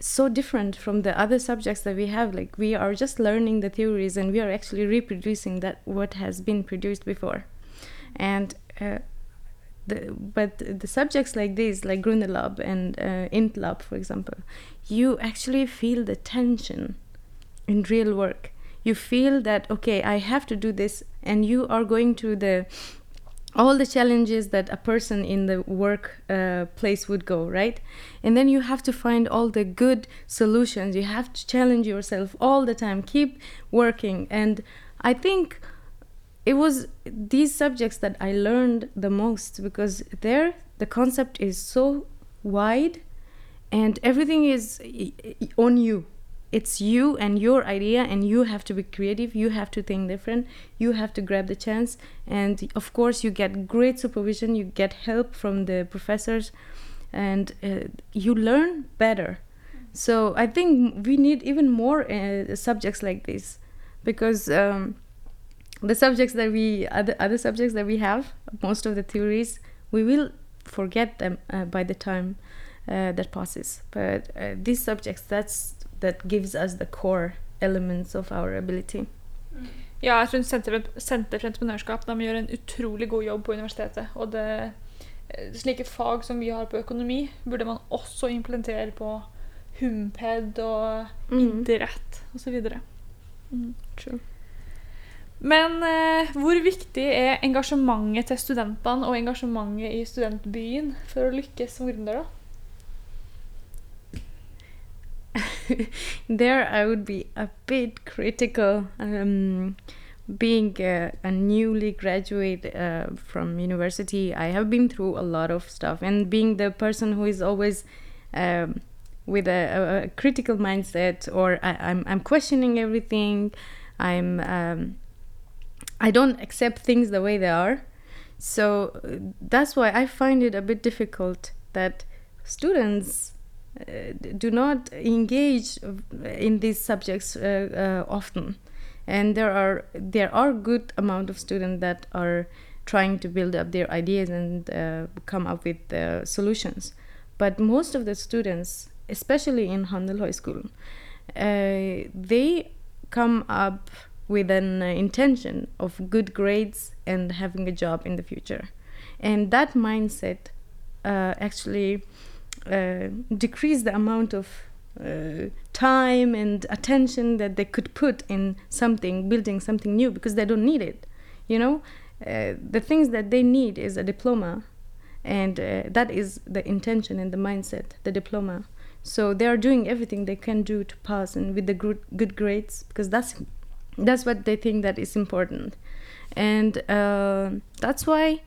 so 0.00 0.28
different 0.28 0.76
from 0.76 1.02
the 1.02 1.18
other 1.18 1.38
subjects 1.38 1.82
that 1.82 1.96
we 1.96 2.06
have. 2.06 2.34
Like 2.34 2.58
we 2.58 2.74
are 2.74 2.94
just 2.94 3.18
learning 3.18 3.60
the 3.60 3.70
theories 3.70 4.16
and 4.16 4.32
we 4.32 4.40
are 4.40 4.50
actually 4.50 4.86
reproducing 4.86 5.60
that 5.60 5.80
what 5.84 6.14
has 6.14 6.40
been 6.40 6.64
produced 6.64 7.04
before, 7.04 7.46
and. 8.16 8.54
Uh, 8.80 8.98
the, 9.88 10.12
but 10.12 10.58
the 10.58 10.88
subjects 10.88 11.36
like 11.36 11.54
this, 11.54 11.84
like 11.84 12.02
Grunelab 12.02 12.58
and 12.58 12.98
uh, 12.98 13.28
Intlab, 13.32 13.82
for 13.82 13.94
example, 13.94 14.34
you 14.88 15.16
actually 15.20 15.64
feel 15.64 16.02
the 16.02 16.16
tension 16.16 16.96
in 17.68 17.84
real 17.84 18.12
work 18.16 18.52
you 18.86 18.94
feel 18.94 19.40
that 19.42 19.68
okay 19.70 20.02
i 20.02 20.18
have 20.18 20.46
to 20.46 20.56
do 20.56 20.72
this 20.72 21.02
and 21.22 21.44
you 21.44 21.66
are 21.68 21.84
going 21.84 22.14
to 22.14 22.36
the 22.36 22.64
all 23.56 23.76
the 23.78 23.86
challenges 23.86 24.48
that 24.48 24.68
a 24.70 24.76
person 24.76 25.24
in 25.24 25.46
the 25.46 25.62
work 25.62 26.22
uh, 26.28 26.66
place 26.76 27.08
would 27.08 27.24
go 27.24 27.48
right? 27.48 27.80
And 28.22 28.36
then 28.36 28.48
you 28.48 28.60
have 28.60 28.82
to 28.84 28.92
find 28.92 29.26
all 29.28 29.48
the 29.48 29.64
good 29.64 30.06
solutions. 30.26 30.94
You 30.94 31.04
have 31.04 31.32
to 31.32 31.46
challenge 31.46 31.86
yourself 31.86 32.36
all 32.40 32.64
the 32.64 32.74
time. 32.74 33.02
Keep 33.02 33.40
working. 33.70 34.28
And 34.30 34.62
i 35.00 35.12
think 35.12 35.60
it 36.44 36.54
was 36.54 36.88
these 37.04 37.54
subjects 37.54 37.96
that 37.98 38.16
i 38.20 38.32
learned 38.32 38.88
the 38.94 39.10
most 39.10 39.62
because 39.62 40.02
there 40.20 40.54
the 40.78 40.86
concept 40.86 41.40
is 41.40 41.56
so 41.58 42.06
wide 42.42 43.00
and 43.72 43.98
everything 44.02 44.44
is 44.44 44.80
on 45.56 45.76
you 45.76 46.06
it's 46.52 46.80
you 46.80 47.16
and 47.16 47.38
your 47.38 47.64
idea 47.64 48.02
and 48.02 48.26
you 48.26 48.44
have 48.44 48.64
to 48.64 48.72
be 48.72 48.82
creative 48.82 49.34
you 49.34 49.50
have 49.50 49.70
to 49.70 49.82
think 49.82 50.08
different 50.08 50.46
you 50.78 50.92
have 50.92 51.12
to 51.12 51.20
grab 51.20 51.46
the 51.48 51.56
chance 51.56 51.98
and 52.26 52.70
of 52.74 52.92
course 52.92 53.24
you 53.24 53.30
get 53.30 53.66
great 53.66 53.98
supervision 53.98 54.54
you 54.54 54.64
get 54.64 54.92
help 54.92 55.34
from 55.34 55.64
the 55.66 55.86
professors 55.90 56.52
and 57.12 57.52
uh, 57.62 57.88
you 58.12 58.34
learn 58.34 58.84
better. 58.98 59.38
So 59.92 60.34
i 60.36 60.46
think 60.46 61.06
we 61.06 61.16
need 61.16 61.42
even 61.42 61.70
more 61.70 62.10
uh, 62.10 62.54
subjects 62.54 63.02
like 63.02 63.26
this 63.26 63.58
because 64.04 64.48
um, 64.50 64.96
the 65.82 65.94
subjects 65.94 66.34
that 66.34 66.52
we 66.52 66.86
other, 66.88 67.16
other 67.18 67.38
subjects 67.38 67.74
that 67.74 67.86
we 67.86 67.96
have 67.98 68.32
most 68.62 68.86
of 68.86 68.94
the 68.94 69.02
theories 69.02 69.58
we 69.90 70.02
will 70.02 70.30
forget 70.64 71.18
them 71.18 71.38
uh, 71.50 71.64
by 71.64 71.82
the 71.82 71.94
time 71.94 72.36
uh, 72.88 73.12
that 73.12 73.32
passes. 73.32 73.82
But 73.90 74.30
uh, 74.36 74.54
these 74.56 74.82
subjects 74.82 75.22
that's 75.22 75.75
that 76.06 76.24
gives 76.28 76.54
us 76.54 76.78
the 76.80 76.86
core 76.86 77.34
elements 77.60 78.14
of 78.14 78.30
our 78.32 78.56
ability 78.56 79.04
Ja, 80.02 80.18
jeg 80.20 80.28
tror 80.28 80.42
Senter, 80.44 80.80
Senter 81.00 81.40
for 81.40 81.48
entreprenørskap 81.48 82.02
de 82.06 82.14
gjør 82.20 82.36
en 82.42 82.50
utrolig 82.52 83.06
god 83.08 83.22
jobb 83.24 83.44
på 83.46 83.54
universitetet. 83.56 84.10
Og 84.14 84.28
det, 84.34 84.42
eh, 85.30 85.46
slike 85.56 85.86
fag 85.88 86.24
som 86.24 86.38
vi 86.40 86.50
har 86.52 86.66
på 86.68 86.76
økonomi, 86.82 87.30
burde 87.48 87.64
man 87.64 87.78
også 87.90 88.28
implementere 88.28 88.90
på 88.92 89.14
Humped 89.80 90.58
og 90.58 91.06
Mhm. 91.30 91.62
idrett 91.64 92.20
osv. 92.34 92.60
Mm. 93.50 93.74
True. 93.96 94.20
Men 95.40 95.82
eh, 95.82 96.30
hvor 96.32 96.62
viktig 96.64 97.04
er 97.12 97.38
engasjementet 97.42 98.26
til 98.26 98.38
studentene 98.38 99.06
og 99.06 99.16
engasjementet 99.16 99.92
i 99.92 100.04
studentbyen 100.04 100.94
for 101.08 101.28
å 101.30 101.34
lykkes 101.34 101.70
som 101.76 101.88
gründer? 101.88 102.22
da? 102.22 102.24
there 106.28 106.68
I 106.68 106.86
would 106.86 107.04
be 107.04 107.26
a 107.36 107.48
bit 107.66 108.04
critical. 108.04 108.88
Um, 108.98 109.76
being 110.38 110.76
a, 110.80 111.12
a 111.22 111.30
newly 111.30 111.92
graduate 111.92 112.74
uh, 112.74 113.06
from 113.14 113.58
university, 113.58 114.34
I 114.34 114.46
have 114.46 114.68
been 114.68 114.88
through 114.88 115.18
a 115.18 115.22
lot 115.22 115.50
of 115.50 115.70
stuff, 115.70 116.02
and 116.02 116.28
being 116.28 116.56
the 116.56 116.70
person 116.70 117.12
who 117.12 117.24
is 117.24 117.40
always 117.40 117.84
um, 118.34 118.80
with 119.24 119.46
a, 119.46 120.04
a, 120.04 120.08
critical 120.10 120.56
mindset, 120.56 121.32
or 121.32 121.58
I, 121.62 121.76
I'm 121.78 122.02
I'm 122.06 122.20
questioning 122.20 122.78
everything. 122.78 123.52
I'm 123.98 124.40
um, 124.40 124.96
I 126.00 126.10
don't 126.10 126.40
accept 126.40 126.80
things 126.80 127.10
the 127.10 127.22
way 127.22 127.38
they 127.38 127.48
are. 127.48 127.84
So 128.38 129.00
uh, 129.04 129.32
that's 129.40 129.76
why 129.76 129.90
I 129.90 130.06
find 130.06 130.42
it 130.42 130.54
a 130.54 130.62
bit 130.62 130.82
difficult 130.82 131.52
that 131.72 132.04
students 132.44 133.32
do 134.38 134.50
not 134.50 134.92
engage 134.92 135.78
in 136.24 136.60
these 136.60 136.80
subjects 136.80 137.36
uh, 137.36 138.04
uh, 138.08 138.12
often 138.12 138.56
and 139.06 139.36
there 139.36 139.52
are 139.52 139.84
there 139.94 140.34
are 140.34 140.52
good 140.52 140.92
amount 140.96 141.30
of 141.30 141.38
students 141.38 141.80
that 141.80 142.06
are 142.12 142.48
trying 142.86 143.18
to 143.18 143.28
build 143.28 143.54
up 143.54 143.72
their 143.72 143.90
ideas 143.90 144.30
and 144.30 144.70
uh, 144.70 145.06
come 145.26 145.46
up 145.46 145.64
with 145.64 145.92
uh, 145.92 146.24
solutions. 146.24 146.94
But 147.36 147.58
most 147.58 147.94
of 147.94 148.04
the 148.04 148.14
students, 148.14 148.88
especially 149.08 149.68
in 149.68 149.84
Handel 149.84 150.18
High 150.18 150.30
School, 150.30 150.62
uh, 151.34 152.06
they 152.14 152.70
come 153.10 153.44
up 153.48 153.90
with 154.28 154.50
an 154.50 154.82
uh, 154.82 154.86
intention 154.86 155.68
of 155.78 156.10
good 156.10 156.32
grades 156.32 156.92
and 157.06 157.32
having 157.32 157.68
a 157.68 157.72
job 157.72 158.06
in 158.06 158.16
the 158.16 158.22
future. 158.22 158.68
And 159.20 159.50
that 159.50 159.74
mindset 159.74 160.50
uh, 161.04 161.34
actually 161.38 161.96
uh, 161.96 161.98
decrease 163.36 163.82
the 163.82 163.94
amount 163.94 164.34
of 164.34 164.48
uh, 165.00 165.50
time 165.72 166.34
and 166.34 166.64
attention 166.70 167.36
that 167.36 167.56
they 167.56 167.64
could 167.64 167.92
put 167.94 168.22
in 168.28 168.56
something, 168.70 169.28
building 169.28 169.60
something 169.60 169.94
new, 169.94 170.10
because 170.10 170.34
they 170.34 170.44
don't 170.44 170.64
need 170.64 170.82
it. 170.82 171.06
You 171.48 171.58
know, 171.58 171.82
uh, 172.26 172.54
the 172.70 172.80
things 172.80 173.10
that 173.10 173.30
they 173.30 173.42
need 173.42 173.78
is 173.78 173.96
a 173.96 174.02
diploma, 174.02 174.64
and 175.22 175.60
uh, 175.60 175.82
that 175.86 176.10
is 176.10 176.40
the 176.46 176.66
intention 176.66 177.18
and 177.18 177.30
the 177.32 177.36
mindset, 177.36 177.92
the 178.04 178.12
diploma. 178.12 178.64
So 179.02 179.34
they 179.34 179.46
are 179.46 179.56
doing 179.56 179.88
everything 179.88 180.24
they 180.24 180.36
can 180.36 180.62
do 180.62 180.82
to 180.82 180.96
pass 180.98 181.36
and 181.36 181.54
with 181.54 181.66
the 181.66 181.74
good 181.74 181.98
good 182.16 182.34
grades 182.34 182.84
because 182.88 183.10
that's 183.10 183.36
that's 183.98 184.26
what 184.26 184.44
they 184.44 184.56
think 184.56 184.82
that 184.82 184.98
is 184.98 185.14
important, 185.14 185.76
and 186.32 186.78
uh, 186.90 187.50
that's 187.80 188.06
why 188.06 188.42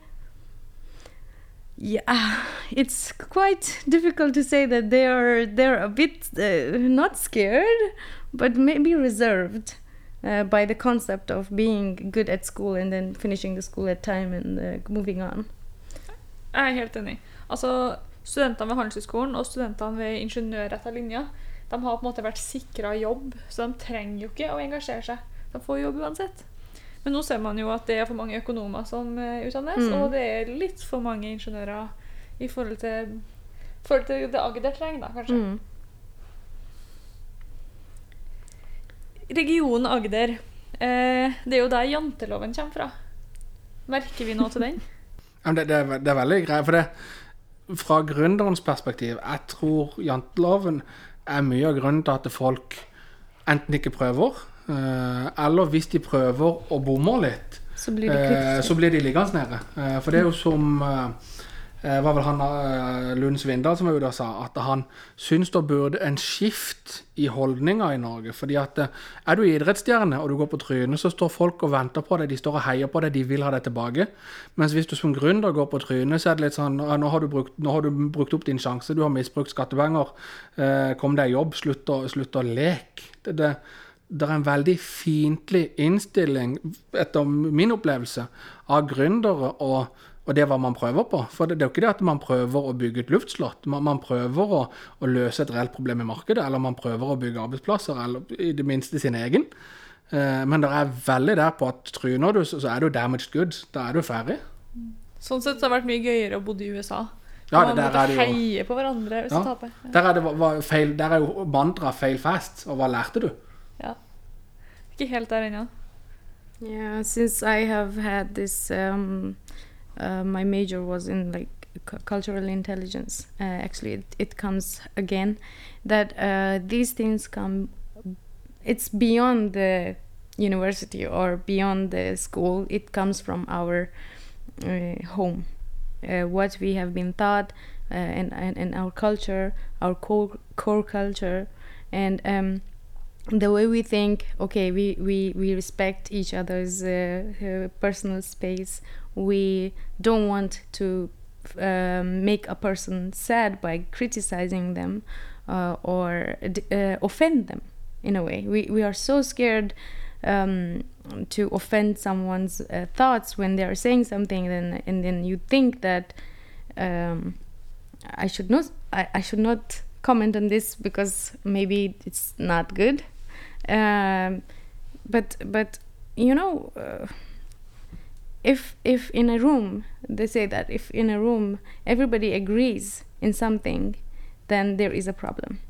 yeah 1.80 2.44
it's 2.70 3.12
quite 3.12 3.82
difficult 3.88 4.34
to 4.34 4.44
say 4.44 4.66
that 4.66 4.90
they 4.90 5.06
are 5.06 5.46
they're 5.46 5.82
a 5.82 5.88
bit 5.88 6.28
uh, 6.38 6.78
not 6.78 7.18
scared 7.18 7.92
but 8.32 8.56
maybe 8.56 8.94
reserved 8.94 9.74
uh, 10.22 10.44
by 10.44 10.64
the 10.64 10.74
concept 10.74 11.30
of 11.30 11.48
being 11.56 12.10
good 12.12 12.28
at 12.28 12.46
school 12.46 12.74
and 12.74 12.92
then 12.92 13.14
finishing 13.14 13.54
the 13.54 13.62
school 13.62 13.88
at 13.88 14.02
time 14.02 14.32
and 14.32 14.58
uh, 14.58 14.78
moving 14.88 15.22
on 15.22 15.46
Jeg 16.52 16.66
er 16.66 16.74
helt 16.74 16.96
enig. 16.96 17.20
Altså, 17.50 17.96
Studentene 18.24 18.68
ved 18.68 18.76
Handelshøyskolen 18.76 19.34
og 19.38 19.46
studentene 19.46 19.98
ved 19.98 20.16
ingeniørretta 20.20 20.90
linja 20.90 21.24
de 21.70 21.78
har 21.78 21.96
på 21.96 22.02
en 22.02 22.08
måte 22.08 22.24
vært 22.26 22.40
sikra 22.42 22.90
jobb, 22.98 23.36
så 23.48 23.68
de 23.68 23.78
trenger 23.78 24.24
jo 24.24 24.30
ikke 24.32 24.48
å 24.50 24.58
engasjere 24.58 25.04
seg. 25.06 25.20
De 25.52 25.60
får 25.62 25.84
jobb 25.84 26.00
uansett. 26.02 26.42
Men 27.04 27.14
nå 27.16 27.22
ser 27.24 27.38
man 27.40 27.56
jo 27.58 27.70
at 27.72 27.86
det 27.88 27.96
er 28.02 28.04
for 28.08 28.14
mange 28.18 28.36
økonomer 28.36 28.84
som 28.86 29.14
eh, 29.18 29.46
utdannes, 29.48 29.78
Mm. 29.88 29.94
og 30.02 30.10
det 30.12 30.20
er 30.20 30.50
litt 30.60 30.82
for 30.84 31.00
mange 31.00 31.30
ingeniører 31.32 31.88
i 32.40 32.48
forhold 32.48 32.76
til, 32.82 33.20
forhold 33.84 34.06
til 34.06 34.26
det 34.32 34.40
Agder 34.40 34.72
trenger, 34.76 35.00
da, 35.00 35.08
kanskje. 35.16 35.36
mm. 35.36 35.58
Regionen 39.30 39.86
Agder, 39.86 40.32
eh, 40.80 41.32
det 41.46 41.54
er 41.56 41.62
jo 41.62 41.68
der 41.70 41.86
janteloven 41.92 42.54
kommer 42.56 42.74
fra. 42.74 42.88
Merker 43.90 44.26
vi 44.26 44.34
noe 44.38 44.50
til 44.50 44.64
den? 44.66 44.80
Det, 45.40 45.62
det, 45.70 45.72
er, 45.72 45.98
det 46.04 46.10
er 46.12 46.16
veldig 46.18 46.36
greit. 46.44 46.64
For 46.66 46.76
det, 46.76 46.82
fra 47.80 48.02
gründerens 48.04 48.60
perspektiv, 48.60 49.16
jeg 49.22 49.40
tror 49.48 49.94
janteloven 50.04 50.82
er 51.30 51.46
mye 51.46 51.70
av 51.70 51.78
grunnen 51.78 52.02
til 52.04 52.12
at 52.12 52.26
folk 52.34 52.76
enten 53.48 53.78
ikke 53.78 53.92
prøver, 53.94 54.36
eller 54.70 55.70
hvis 55.72 55.90
de 55.92 55.98
prøver 56.04 56.72
og 56.72 56.84
bommer 56.84 57.26
litt, 57.26 57.60
så 57.80 57.92
blir 57.96 58.12
det 58.12 58.24
eh, 58.36 58.62
så 58.62 58.76
blir 58.76 58.92
de 58.92 59.00
liggende 59.00 59.40
nede. 59.40 59.60
Eh, 59.76 60.00
for 60.04 60.12
det 60.12 60.20
er 60.20 60.26
jo 60.28 60.34
som 60.36 60.82
eh, 60.84 61.30
eh, 61.82 62.00
var 62.04 62.16
vel 62.16 62.26
han 62.26 62.42
eh, 62.44 63.12
Lund 63.16 63.40
Svindal 63.40 63.78
som 63.78 63.88
var 63.88 63.96
ute 63.96 64.10
og 64.10 64.16
sa, 64.16 64.28
at 64.44 64.58
han 64.60 64.84
syns 65.16 65.52
det 65.54 65.62
burde 65.68 66.02
en 66.04 66.18
skift 66.20 67.00
i 67.16 67.30
holdninger 67.32 67.94
i 67.94 68.00
Norge. 68.00 68.34
fordi 68.36 68.58
at 68.60 68.78
eh, 68.84 68.92
er 69.26 69.40
du 69.40 69.46
idrettsstjerne 69.48 70.20
og 70.20 70.28
du 70.28 70.36
går 70.42 70.52
på 70.52 70.60
trynet, 70.66 71.00
så 71.00 71.12
står 71.12 71.32
folk 71.32 71.64
og 71.64 71.72
venter 71.72 72.04
på 72.04 72.20
deg, 72.20 72.28
de 72.28 72.36
står 72.36 72.60
og 72.60 72.66
heier 72.68 72.92
på 72.92 73.00
deg, 73.00 73.14
de 73.16 73.24
vil 73.32 73.48
ha 73.48 73.50
deg 73.56 73.64
tilbake. 73.64 74.10
Mens 74.60 74.76
hvis 74.76 74.90
du 74.90 74.96
som 74.96 75.16
gründer 75.16 75.56
går 75.56 75.70
på 75.72 75.80
trynet, 75.86 76.20
så 76.20 76.30
er 76.30 76.40
det 76.40 76.50
litt 76.50 76.60
sånn 76.60 76.80
«Ah, 76.84 76.98
nå 77.00 77.08
har 77.08 77.24
du 77.24 77.32
brukt, 77.32 77.56
har 77.64 77.86
du 77.86 77.90
brukt 78.12 78.36
opp 78.36 78.44
din 78.48 78.60
sjanse, 78.60 78.94
du 78.94 79.06
har 79.06 79.14
misbrukt 79.14 79.54
skattepenger, 79.54 80.12
eh, 80.56 80.90
kom 81.00 81.16
deg 81.16 81.32
i 81.32 81.38
jobb, 81.38 81.56
slutt 81.56 81.88
å, 81.88 82.02
slutt 82.12 82.36
å 82.36 82.44
leke. 82.44 83.08
Det, 83.24 83.36
det, 83.36 83.54
det 84.10 84.26
er 84.26 84.34
en 84.34 84.46
veldig 84.46 84.76
fiendtlig 84.82 85.64
innstilling, 85.78 86.56
etter 86.98 87.26
min 87.30 87.72
opplevelse, 87.74 88.24
av 88.70 88.88
gründere 88.90 89.52
og, 89.62 90.00
og 90.26 90.34
det 90.34 90.46
hva 90.50 90.58
man 90.62 90.74
prøver 90.78 91.06
på. 91.10 91.20
For 91.30 91.46
det, 91.46 91.58
det 91.60 91.64
er 91.64 91.70
jo 91.70 91.74
ikke 91.76 91.84
det 91.86 91.92
at 91.92 92.02
man 92.06 92.18
prøver 92.22 92.70
å 92.70 92.74
bygge 92.78 93.04
et 93.04 93.12
luftslott. 93.14 93.68
Man, 93.70 93.84
man 93.86 94.02
prøver 94.02 94.56
å, 94.58 94.62
å 95.00 95.10
løse 95.10 95.44
et 95.46 95.52
reelt 95.54 95.74
problem 95.76 96.02
i 96.02 96.08
markedet, 96.10 96.42
eller 96.42 96.62
man 96.62 96.78
prøver 96.78 97.14
å 97.14 97.18
bygge 97.22 97.44
arbeidsplasser, 97.44 98.02
eller 98.02 98.34
i 98.38 98.50
det 98.56 98.66
minste 98.66 98.98
sin 99.02 99.18
egen. 99.18 99.46
Eh, 100.10 100.42
men 100.50 100.62
det 100.64 100.70
er 100.74 100.90
veldig 101.06 101.38
der 101.38 101.54
på 101.58 101.70
at 101.70 101.90
tryner 101.94 102.34
du, 102.34 102.42
så, 102.44 102.58
er 102.66 102.82
du 102.82 102.90
damaged 102.94 103.30
goods. 103.34 103.62
Da 103.74 103.88
er 103.88 103.98
du 103.98 104.02
ferdig. 104.06 104.40
Sånn 105.22 105.42
sett 105.44 105.60
så 105.60 105.68
har 105.68 105.70
det 105.70 105.76
vært 105.80 105.90
mye 105.90 106.02
gøyere 106.02 106.38
å 106.40 106.44
bo 106.44 106.56
i 106.58 106.70
USA. 106.74 107.04
Ja, 107.50 107.64
man 107.66 107.74
måtte 107.78 108.02
er 108.06 108.12
heie 108.20 108.64
på 108.66 108.76
hverandre 108.78 109.24
hvis 109.24 109.32
Ja. 109.34 109.40
du 109.42 109.48
taper. 109.48 109.70
Ja. 109.84 109.90
der 109.96 110.08
er, 110.08 110.12
det, 110.14 110.22
var, 110.38 110.60
feil, 110.62 110.92
der 110.96 111.14
er 111.16 111.24
jo 111.24 111.44
mantra 111.50 111.90
'fail 111.92 112.18
fast'. 112.18 112.66
Og 112.70 112.78
hva 112.78 112.86
lærte 112.90 113.22
du? 113.22 113.30
Ikke 115.00 115.14
helt 115.14 115.30
der 115.30 115.42
ennå. 115.46 115.66
Yeah, 116.62 117.02
since 117.02 117.42
I 117.42 117.64
have 117.64 118.02
had 118.02 118.34
this, 118.34 118.70
um, 118.70 119.36
uh, 119.96 120.24
my 120.24 120.44
major 120.44 120.82
was 120.82 121.08
in 121.08 121.32
like 121.32 121.48
cultural 122.04 122.48
intelligence. 122.48 123.26
Uh, 123.40 123.44
actually, 123.44 123.92
it, 123.94 124.04
it 124.18 124.36
comes 124.36 124.82
again 124.96 125.38
that 125.86 126.12
uh, 126.18 126.58
these 126.68 126.92
things 126.92 127.28
come. 127.28 127.70
It's 128.62 128.90
beyond 128.90 129.54
the 129.54 129.96
university 130.36 131.06
or 131.06 131.38
beyond 131.38 131.92
the 131.92 132.16
school. 132.16 132.66
It 132.68 132.92
comes 132.92 133.22
from 133.22 133.46
our 133.48 133.90
uh, 134.62 135.06
home, 135.16 135.46
uh, 136.06 136.28
what 136.28 136.58
we 136.60 136.74
have 136.74 136.92
been 136.92 137.14
taught, 137.14 137.54
uh, 137.90 137.94
and, 137.94 138.34
and 138.34 138.58
and 138.58 138.74
our 138.74 138.90
culture, 138.90 139.54
our 139.80 139.94
core 139.94 140.38
core 140.56 140.82
culture, 140.82 141.48
and. 141.90 142.20
Um, 142.26 142.60
the 143.30 143.50
way 143.52 143.66
we 143.66 143.82
think 143.82 144.26
okay 144.40 144.70
we 144.70 144.96
we, 144.98 145.32
we 145.36 145.54
respect 145.54 146.10
each 146.10 146.34
other's 146.34 146.82
uh, 146.82 147.24
uh, 147.42 147.68
personal 147.80 148.22
space. 148.22 148.80
We 149.14 149.72
don't 150.00 150.28
want 150.28 150.62
to 150.72 151.10
um, 151.58 152.24
make 152.24 152.46
a 152.48 152.54
person 152.54 153.12
sad 153.12 153.60
by 153.60 153.84
criticizing 153.90 154.74
them 154.74 155.02
uh, 155.48 155.76
or 155.82 156.36
uh, 156.70 156.96
offend 157.02 157.48
them 157.48 157.62
in 158.02 158.16
a 158.16 158.22
way. 158.22 158.44
We, 158.46 158.68
we 158.70 158.82
are 158.82 158.92
so 158.92 159.22
scared 159.22 159.74
um, 160.22 160.84
to 161.30 161.48
offend 161.48 161.98
someone's 161.98 162.60
uh, 162.60 162.86
thoughts 162.94 163.36
when 163.36 163.56
they 163.56 163.64
are 163.64 163.74
saying 163.74 164.04
something 164.04 164.46
then 164.46 164.82
and 164.86 165.02
then 165.04 165.24
you 165.24 165.40
think 165.48 165.80
that 165.80 166.12
um, 166.76 167.34
I 168.14 168.26
should 168.26 168.50
not 168.50 168.70
I, 168.92 169.08
I 169.14 169.20
should 169.20 169.38
not 169.38 169.82
comment 170.02 170.36
on 170.36 170.48
this 170.48 170.74
because 170.74 171.32
maybe 171.44 171.96
it's 172.06 172.34
not 172.38 172.74
good 172.74 173.02
um, 173.70 174.42
but 175.08 175.36
but 175.44 175.78
you 176.16 176.34
know 176.34 176.72
uh, 176.76 177.06
if 178.42 178.76
if 178.84 179.10
in 179.10 179.30
a 179.30 179.38
room 179.38 179.84
they 180.08 180.26
say 180.26 180.46
that 180.46 180.68
if 180.70 180.90
in 180.90 181.10
a 181.10 181.20
room 181.20 181.58
everybody 181.86 182.32
agrees 182.32 183.04
in 183.20 183.32
something 183.32 183.96
then 184.48 184.76
there 184.76 184.92
is 184.92 185.06
a 185.08 185.12
problem. 185.12 185.60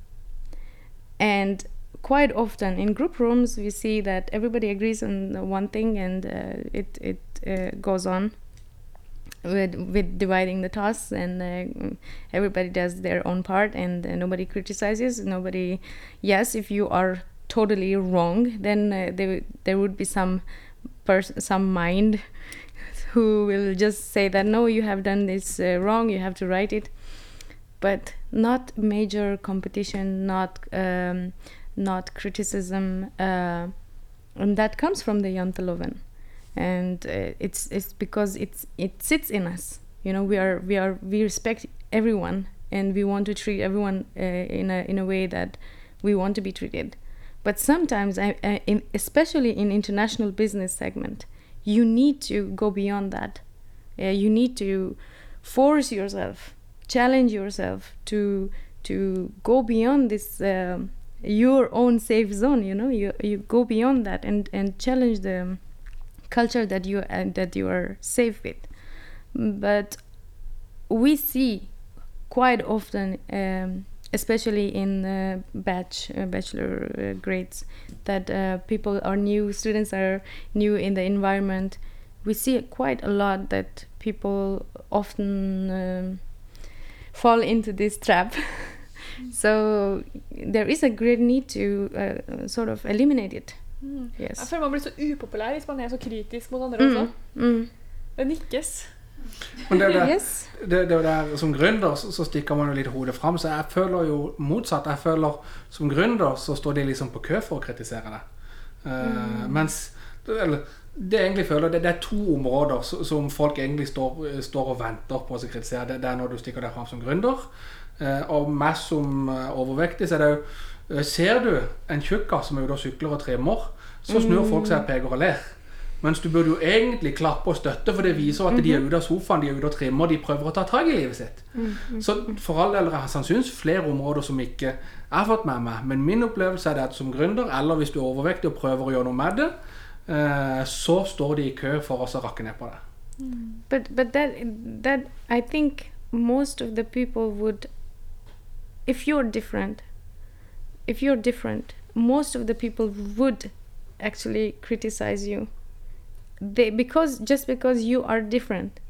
And 1.19 1.65
quite 2.03 2.33
often 2.33 2.79
in 2.79 2.95
group 2.95 3.19
rooms 3.19 3.59
we 3.59 3.71
see 3.71 4.01
that 4.01 4.31
everybody 4.33 4.71
agrees 4.71 5.03
on 5.03 5.49
one 5.49 5.69
thing 5.69 5.99
and 5.99 6.25
uh, 6.25 6.57
it 6.73 6.99
it 7.01 7.21
uh, 7.47 7.77
goes 7.81 8.07
on 8.07 8.33
with 9.45 9.75
with 9.75 10.19
dividing 10.19 10.63
the 10.63 10.69
tasks 10.69 11.13
and 11.13 11.43
uh, 11.43 11.95
everybody 12.33 12.71
does 12.71 13.03
their 13.03 13.27
own 13.27 13.43
part 13.43 13.75
and 13.75 14.07
uh, 14.07 14.15
nobody 14.15 14.47
criticizes 14.47 15.21
nobody 15.21 15.79
yes 16.23 16.55
if 16.55 16.71
you 16.71 16.89
are 16.89 17.23
totally 17.51 17.95
wrong 17.97 18.57
then 18.61 18.93
uh, 18.93 19.11
there 19.13 19.43
there 19.65 19.79
would 19.79 19.97
be 19.97 20.05
some 20.05 20.41
person 21.05 21.41
some 21.41 21.73
mind 21.73 22.21
who 23.13 23.47
will 23.47 23.75
just 23.75 24.13
say 24.13 24.29
that 24.29 24.47
no 24.47 24.67
you 24.67 24.83
have 24.83 25.03
done 25.03 25.27
this 25.27 25.61
uh, 25.61 25.79
wrong 25.81 26.09
you 26.09 26.19
have 26.19 26.35
to 26.35 26.47
write 26.47 26.73
it. 26.73 26.89
But 27.81 28.15
not 28.31 28.77
major 28.77 29.37
competition 29.37 30.27
not 30.27 30.59
um, 30.73 31.33
not 31.77 32.15
criticism 32.15 33.11
uh, 33.19 33.67
and 34.37 34.57
that 34.57 34.77
comes 34.79 35.03
from 35.03 35.21
the 35.21 35.29
Janteloven 35.29 35.97
and 36.55 37.05
uh, 37.07 37.33
it's 37.41 37.69
it's 37.73 37.93
because 37.93 38.37
it's 38.37 38.67
it 38.79 39.03
sits 39.03 39.31
in 39.31 39.47
us. 39.47 39.81
You 40.05 40.13
know 40.13 40.23
we 40.23 40.37
are 40.39 40.63
we 40.67 40.77
are 40.77 40.99
we 41.03 41.23
respect 41.23 41.67
everyone 41.93 42.47
and 42.71 42.95
we 42.95 43.03
want 43.03 43.27
to 43.27 43.35
treat 43.35 43.61
everyone 43.61 44.05
uh, 44.17 44.23
in 44.59 44.71
a 44.71 44.85
in 44.89 44.99
a 44.99 45.05
way 45.05 45.27
that 45.27 45.57
we 46.03 46.15
want 46.15 46.35
to 46.37 46.41
be 46.41 46.53
treated 46.53 46.97
but 47.43 47.59
sometimes 47.59 48.19
especially 48.95 49.57
in 49.57 49.73
international 49.73 50.31
business 50.31 50.75
segment 50.75 51.27
you 51.65 51.85
need 51.85 52.21
to 52.21 52.51
go 52.51 52.71
beyond 52.71 53.13
that 53.13 53.41
you 53.97 54.31
need 54.31 54.57
to 54.57 54.97
force 55.43 55.93
yourself 55.93 56.55
challenge 56.89 57.33
yourself 57.33 57.95
to 58.05 58.51
to 58.83 59.33
go 59.43 59.63
beyond 59.63 60.11
this 60.11 60.41
um, 60.41 60.91
your 61.23 61.73
own 61.73 61.99
safe 61.99 62.33
zone 62.33 62.63
you 62.63 62.75
know 62.75 62.89
you 62.89 63.13
you 63.23 63.39
go 63.39 63.65
beyond 63.65 64.07
that 64.07 64.25
and 64.25 64.49
and 64.53 64.79
challenge 64.79 65.21
the 65.21 65.59
culture 66.31 66.65
that 66.65 66.87
you 66.87 66.99
uh, 66.99 67.25
that 67.35 67.55
you 67.55 67.69
are 67.69 67.99
safe 68.01 68.43
with. 68.43 68.57
But 69.35 69.97
we 70.89 71.17
see 71.17 71.69
quite 72.31 72.63
often, 72.63 73.19
um, 73.33 73.87
especially 74.13 74.69
in 74.75 75.05
uh, 75.05 75.39
batch 75.55 76.11
uh, 76.17 76.27
bachelor 76.27 76.91
uh, 76.99 77.13
grades, 77.23 77.65
that 78.05 78.31
uh, 78.31 78.59
people 78.67 79.01
are 79.05 79.17
new, 79.17 79.53
students 79.53 79.93
are 79.93 80.21
new 80.55 80.75
in 80.77 80.95
the 80.95 81.03
environment. 81.03 81.79
We 82.25 82.35
see 82.35 82.63
quite 82.71 83.05
a 83.05 83.09
lot 83.11 83.39
that 83.51 83.87
people 83.99 84.67
often 84.91 85.71
um, 85.71 86.19
fall 87.13 87.41
into 87.43 87.73
this 87.73 87.97
trap. 87.99 88.35
so 89.33 90.03
there 90.53 90.69
is 90.71 90.83
a 90.83 90.91
great 90.91 91.19
need 91.21 91.49
to 91.49 91.91
uh, 91.97 92.47
sort 92.49 92.69
of 92.69 92.85
eliminate 92.85 93.33
it. 93.33 93.57
Mm. 93.83 94.11
Jeg 94.19 94.29
Yes. 94.31 94.51
føler 94.51 94.61
man 94.63 94.71
blir 94.71 94.81
så 94.81 94.91
upopulær 95.13 95.53
hvis 95.53 95.69
man 95.69 95.81
er 95.81 95.89
så 95.89 95.97
kritisk 95.97 96.53
mot 96.53 96.63
andre 96.63 96.79
Mm. 96.79 96.97
også. 96.97 97.09
Mm. 97.35 97.69
Det 98.19 98.27
nikkes. 98.27 98.89
Men 99.69 99.81
det, 99.81 99.87
er 99.87 99.93
det, 99.93 100.17
Yes. 100.17 100.49
det, 100.61 100.83
det 100.89 100.93
er 100.93 100.97
jo 100.97 101.03
der, 101.03 101.37
Som 101.37 101.55
gründer 101.55 101.95
så, 101.95 102.11
så 102.13 102.25
stikker 102.25 102.59
man 102.59 102.69
jo 102.69 102.75
litt 102.75 102.91
hodet 102.91 103.15
fram. 103.15 103.39
Så 103.39 103.49
jeg 103.49 103.65
føler 103.71 104.11
jo 104.11 104.19
motsatt. 104.39 104.87
Jeg 104.87 104.99
føler 104.99 105.57
Som 105.71 105.91
gründer 105.91 106.37
så 106.37 106.55
står 106.59 106.73
de 106.81 106.85
liksom 106.91 107.15
på 107.15 107.23
kø 107.31 107.41
for 107.41 107.61
å 107.61 107.65
kritisere 107.65 108.13
det. 108.17 108.23
Uh, 108.85 108.93
mm. 108.93 109.51
Mens 109.53 109.91
eller, 110.29 110.59
det 110.95 111.17
jeg 111.17 111.27
egentlig 111.27 111.47
føler, 111.47 111.69
det, 111.69 111.83
det 111.83 111.91
er 111.91 112.01
to 112.03 112.35
områder 112.35 112.83
som, 112.83 113.05
som 113.05 113.31
folk 113.31 113.59
egentlig 113.59 113.89
står, 113.89 114.41
står 114.43 114.73
og 114.75 114.81
venter 114.81 115.23
på 115.29 115.37
å 115.37 115.41
kritisere. 115.43 115.87
Det, 115.89 116.01
det 116.03 116.11
er 116.11 116.19
når 116.19 116.35
du 116.35 116.41
stikker 116.41 116.65
deg 116.65 116.75
fram 116.75 116.87
som 116.87 117.03
gründer. 117.03 117.47
Uh, 118.01 118.25
og 118.33 118.51
meg 118.53 118.79
som 118.81 119.29
eh, 119.29 119.49
overvektig, 119.61 120.07
så 120.09 120.17
er 120.17 120.23
det 120.23 120.29
jo 120.31 120.37
eh, 120.97 121.03
Ser 121.05 121.43
du 121.45 121.51
en 121.93 122.01
tjukkas 122.01 122.49
som 122.49 122.57
er 122.57 122.65
ute 122.65 122.79
og 122.79 122.81
sykler 122.81 123.13
og 123.13 123.21
trimmer, 123.21 123.67
så 124.03 124.23
snur 124.25 124.47
folk 124.49 124.65
seg 124.71 124.79
og 124.81 124.87
peker 124.89 125.13
og 125.13 125.21
ler. 125.21 125.43
Mens 126.01 126.21
du 126.21 126.31
burde 126.33 126.49
jo 126.49 126.59
egentlig 126.63 127.15
klappe 127.15 127.51
og 127.53 127.57
støtte, 127.57 127.93
for 127.95 128.03
det 128.03 128.17
viser 128.17 128.47
at 128.49 128.63
de 128.65 128.73
er 128.73 128.81
ute 128.81 128.97
av 128.97 129.05
sofaen, 129.05 129.43
de 129.43 129.51
er 129.51 129.59
ute 129.59 129.69
og 129.69 129.75
trimmer, 129.75 130.09
de 130.09 130.17
prøver 130.23 130.49
å 130.49 130.53
ta 130.57 130.65
tak 130.69 130.89
i 130.89 130.97
livet 130.97 131.19
sitt. 131.19 131.43
Så 132.01 132.15
for 132.41 132.63
all 132.63 132.73
del 132.73 132.89
er 132.89 132.95
det 132.95 133.11
sannsynligvis 133.13 133.53
flere 133.53 133.85
områder 133.85 134.25
som 134.25 134.41
ikke 134.41 134.71
jeg 134.71 135.19
har 135.19 135.29
fått 135.29 135.45
med 135.45 135.61
meg. 135.67 135.85
Men 135.85 136.07
min 136.07 136.25
opplevelse 136.25 136.71
er 136.71 136.81
at 136.85 136.97
som 136.97 137.13
gründer, 137.13 137.51
eller 137.59 137.77
hvis 137.81 137.93
du 137.93 137.99
er 138.01 138.09
overvektig 138.09 138.53
og 138.53 138.57
prøver 138.63 138.87
å 138.87 138.95
gjøre 138.95 139.11
noe 139.11 139.19
med 139.19 139.43
det, 139.43 139.51
eh, 140.09 140.65
så 140.65 141.03
står 141.05 141.35
de 141.37 141.49
i 141.51 141.57
kø 141.57 141.81
for 141.85 142.07
oss 142.07 142.17
å 142.17 142.25
rakke 142.25 142.47
ned 142.47 142.57
på 142.59 142.71
det. 142.71 142.81
But 143.69 143.95
but 143.95 144.13
that 144.13 144.31
that 144.83 145.01
I 145.29 145.43
think 145.43 145.93
most 146.11 146.63
of 146.63 146.75
the 146.77 146.85
people 146.85 147.31
would, 147.31 147.67
if 148.87 149.07
you're 149.07 149.31
different, 149.31 149.83
if 150.87 151.03
you're 151.03 151.21
different, 151.21 151.75
most 151.95 152.35
of 152.35 152.47
the 152.47 152.55
people 152.55 152.89
would 152.89 153.51
actually 154.01 154.55
criticize 154.63 155.29
you. 155.29 155.49
They 156.41 156.71
because 156.71 157.19
just 157.19 157.47
because 157.47 157.83
you 157.85 158.03
are 158.03 158.21
different, 158.21 158.81